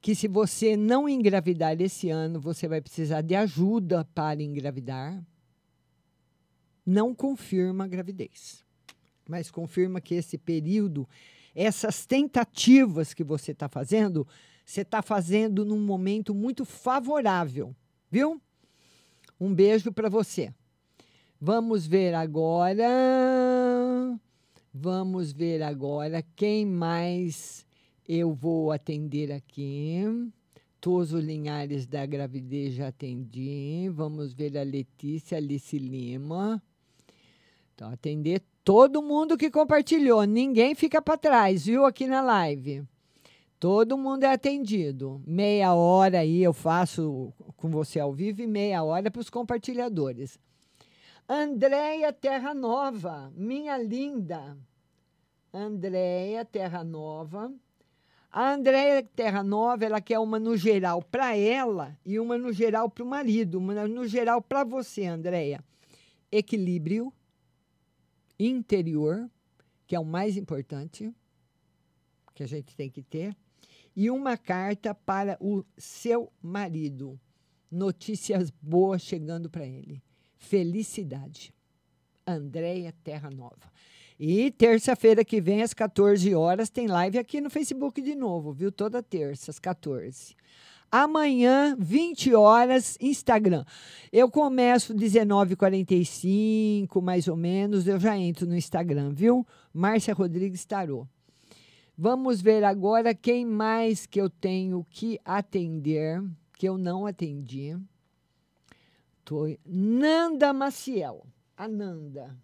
[0.00, 5.24] que se você não engravidar esse ano, você vai precisar de ajuda para engravidar.
[6.84, 8.64] Não confirma a gravidez,
[9.28, 11.08] mas confirma que esse período,
[11.54, 14.26] essas tentativas que você está fazendo,
[14.66, 17.72] você está fazendo num momento muito favorável,
[18.10, 18.42] viu?
[19.38, 20.52] Um beijo para você.
[21.40, 23.51] Vamos ver agora.
[24.74, 27.66] Vamos ver agora quem mais
[28.08, 30.00] eu vou atender aqui.
[30.80, 33.90] Toso Linhares da gravidez já atendi.
[33.90, 36.62] Vamos ver a Letícia Alice Lima.
[37.74, 40.24] Então, atender todo mundo que compartilhou.
[40.24, 41.84] Ninguém fica para trás, viu?
[41.84, 42.82] Aqui na live.
[43.60, 45.22] Todo mundo é atendido.
[45.26, 50.38] Meia hora aí eu faço com você ao vivo e meia hora para os compartilhadores.
[51.34, 54.54] Andréia Terra Nova, minha linda.
[55.50, 57.50] Andréia Terra Nova.
[58.30, 62.90] A Andréia Terra Nova, ela quer uma no geral para ela e uma no geral
[62.90, 63.56] para o marido.
[63.56, 65.64] Uma no geral para você, Andréia.
[66.30, 67.10] Equilíbrio
[68.38, 69.26] interior,
[69.86, 71.10] que é o mais importante
[72.34, 73.34] que a gente tem que ter
[73.96, 77.18] e uma carta para o seu marido.
[77.70, 80.02] Notícias boas chegando para ele.
[80.42, 81.54] Felicidade.
[82.26, 83.70] Andréia Terra Nova.
[84.18, 88.72] E terça-feira que vem, às 14 horas, tem live aqui no Facebook de novo, viu?
[88.72, 90.34] Toda terça, às 14.
[90.90, 93.64] Amanhã, 20 horas, Instagram.
[94.12, 99.46] Eu começo 19h45, mais ou menos, eu já entro no Instagram, viu?
[99.72, 101.06] Márcia Rodrigues Tarô.
[101.96, 106.20] Vamos ver agora quem mais que eu tenho que atender,
[106.58, 107.78] que eu não atendi.
[109.24, 109.46] Tô...
[109.64, 111.26] Nanda Maciel.
[111.56, 112.36] Ananda.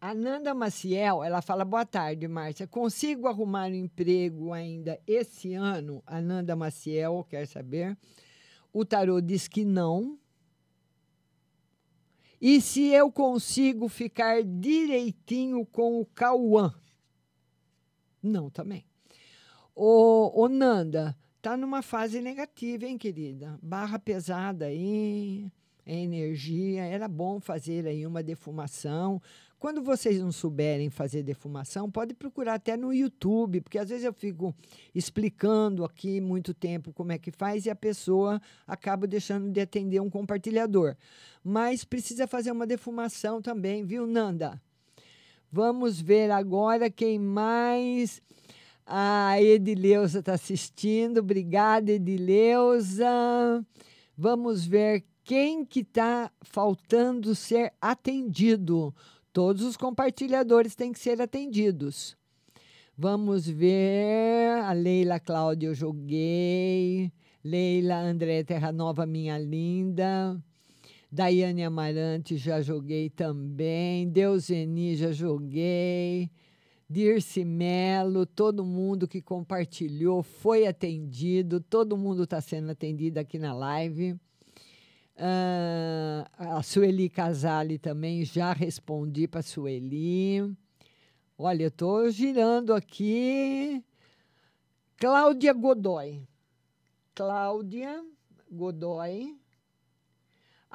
[0.00, 2.66] A Nanda Maciel, ela fala: boa tarde, Márcia.
[2.66, 6.02] Consigo arrumar um emprego ainda esse ano?
[6.04, 7.96] A Nanda Maciel quer saber.
[8.72, 10.18] O tarô diz que não.
[12.40, 16.74] E se eu consigo ficar direitinho com o Cauã?
[18.20, 18.84] Não, também.
[19.72, 23.58] O, o Nanda, tá numa fase negativa, hein, querida?
[23.60, 25.50] Barra pesada aí,
[25.84, 26.84] é energia.
[26.84, 29.20] Era bom fazer aí uma defumação.
[29.58, 34.12] Quando vocês não souberem fazer defumação, pode procurar até no YouTube, porque às vezes eu
[34.12, 34.54] fico
[34.94, 40.00] explicando aqui muito tempo como é que faz e a pessoa acaba deixando de atender
[40.00, 40.96] um compartilhador.
[41.44, 44.60] Mas precisa fazer uma defumação também, viu, Nanda?
[45.50, 48.22] Vamos ver agora quem mais.
[48.94, 51.20] A Edileuza está assistindo.
[51.20, 53.64] Obrigada, Edileuza.
[54.14, 58.94] Vamos ver quem que está faltando ser atendido.
[59.32, 62.18] Todos os compartilhadores têm que ser atendidos.
[62.94, 64.58] Vamos ver.
[64.62, 67.10] A Leila Cláudia eu joguei.
[67.42, 70.38] Leila André Terra Nova, minha linda.
[71.10, 74.10] Daiane Amarante já joguei também.
[74.10, 76.30] Deuseni já joguei.
[76.92, 81.58] Dirce Melo, todo mundo que compartilhou foi atendido.
[81.58, 84.12] Todo mundo está sendo atendido aqui na live.
[85.16, 90.54] Uh, a Sueli Casale também já respondi para Sueli.
[91.38, 93.82] Olha, eu estou girando aqui.
[94.98, 96.28] Cláudia Godoy.
[97.14, 98.04] Cláudia
[98.50, 99.34] Godoy.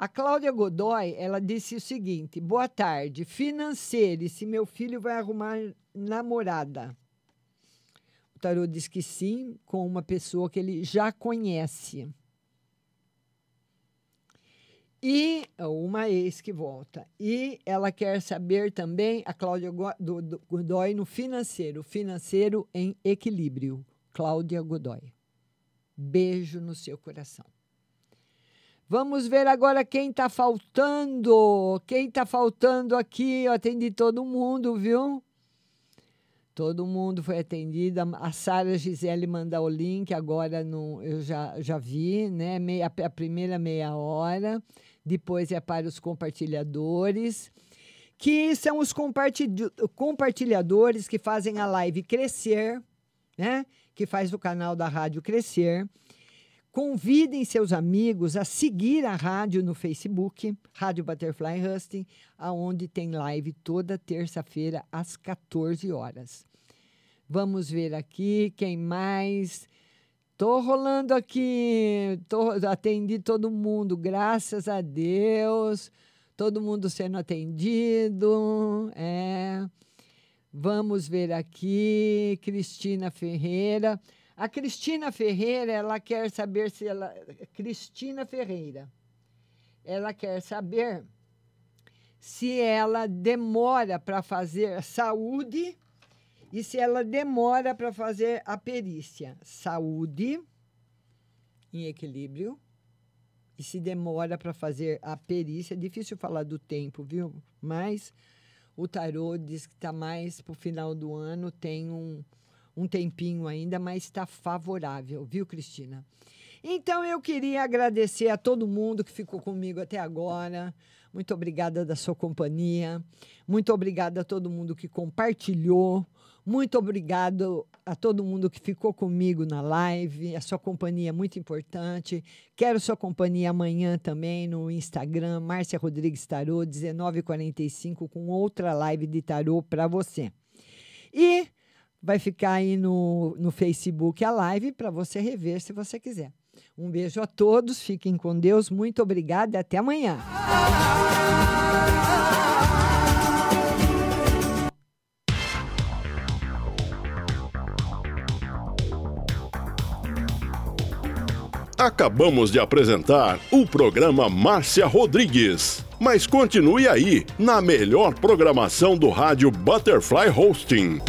[0.00, 5.58] A Cláudia Godoy, ela disse o seguinte: boa tarde, financeiro, se meu filho vai arrumar
[5.92, 6.96] namorada?
[8.36, 12.08] O tarô diz que sim, com uma pessoa que ele já conhece.
[15.02, 17.04] E uma ex que volta.
[17.18, 21.82] E ela quer saber também, a Cláudia Godoy, no financeiro.
[21.82, 23.84] Financeiro em equilíbrio.
[24.12, 25.12] Cláudia Godoy.
[25.96, 27.44] Beijo no seu coração.
[28.90, 31.78] Vamos ver agora quem está faltando.
[31.86, 33.44] Quem está faltando aqui?
[33.44, 35.22] Eu atendi todo mundo, viu?
[36.54, 38.00] Todo mundo foi atendido.
[38.14, 40.66] A Sara Gisele mandou o link, agora
[41.02, 42.58] eu já, já vi, né?
[42.58, 44.62] Meia, a primeira meia hora.
[45.04, 47.52] Depois é para os compartilhadores,
[48.16, 48.94] que são os
[49.94, 52.82] compartilhadores que fazem a live crescer,
[53.36, 53.66] né?
[53.94, 55.86] Que faz o canal da rádio crescer.
[56.78, 62.06] Convidem seus amigos a seguir a rádio no Facebook, Rádio Butterfly Husting,
[62.38, 66.46] aonde tem live toda terça-feira às 14 horas.
[67.28, 69.66] Vamos ver aqui quem mais.
[70.36, 75.90] Tô rolando aqui, tô, atendi todo mundo, graças a Deus.
[76.36, 78.88] Todo mundo sendo atendido.
[78.94, 79.68] É.
[80.52, 84.00] Vamos ver aqui, Cristina Ferreira.
[84.38, 87.12] A Cristina Ferreira, ela quer saber se ela.
[87.54, 88.88] Cristina Ferreira.
[89.84, 91.04] Ela quer saber
[92.20, 95.76] se ela demora para fazer saúde
[96.52, 99.36] e se ela demora para fazer a perícia.
[99.42, 100.40] Saúde
[101.72, 102.56] em equilíbrio
[103.58, 105.74] e se demora para fazer a perícia.
[105.74, 107.34] É difícil falar do tempo, viu?
[107.60, 108.14] Mas
[108.76, 112.22] o tarô diz que está mais para o final do ano, tem um,
[112.78, 116.04] um tempinho ainda, mas está favorável, viu, Cristina?
[116.62, 120.74] Então eu queria agradecer a todo mundo que ficou comigo até agora.
[121.12, 123.02] Muito obrigada da sua companhia.
[123.46, 126.06] Muito obrigada a todo mundo que compartilhou.
[126.44, 130.34] Muito obrigado a todo mundo que ficou comigo na live.
[130.34, 132.24] A sua companhia é muito importante.
[132.56, 139.20] Quero sua companhia amanhã também no Instagram, Márcia Rodrigues Tarô, 1945, com outra live de
[139.20, 140.32] tarô para você.
[141.12, 141.48] E
[142.02, 146.32] vai ficar aí no, no Facebook a live para você rever se você quiser.
[146.76, 150.18] Um beijo a todos, fiquem com Deus, muito obrigada e até amanhã.
[161.78, 165.84] Acabamos de apresentar o programa Márcia Rodrigues.
[166.00, 171.00] Mas continue aí, na melhor programação do rádio Butterfly Hosting.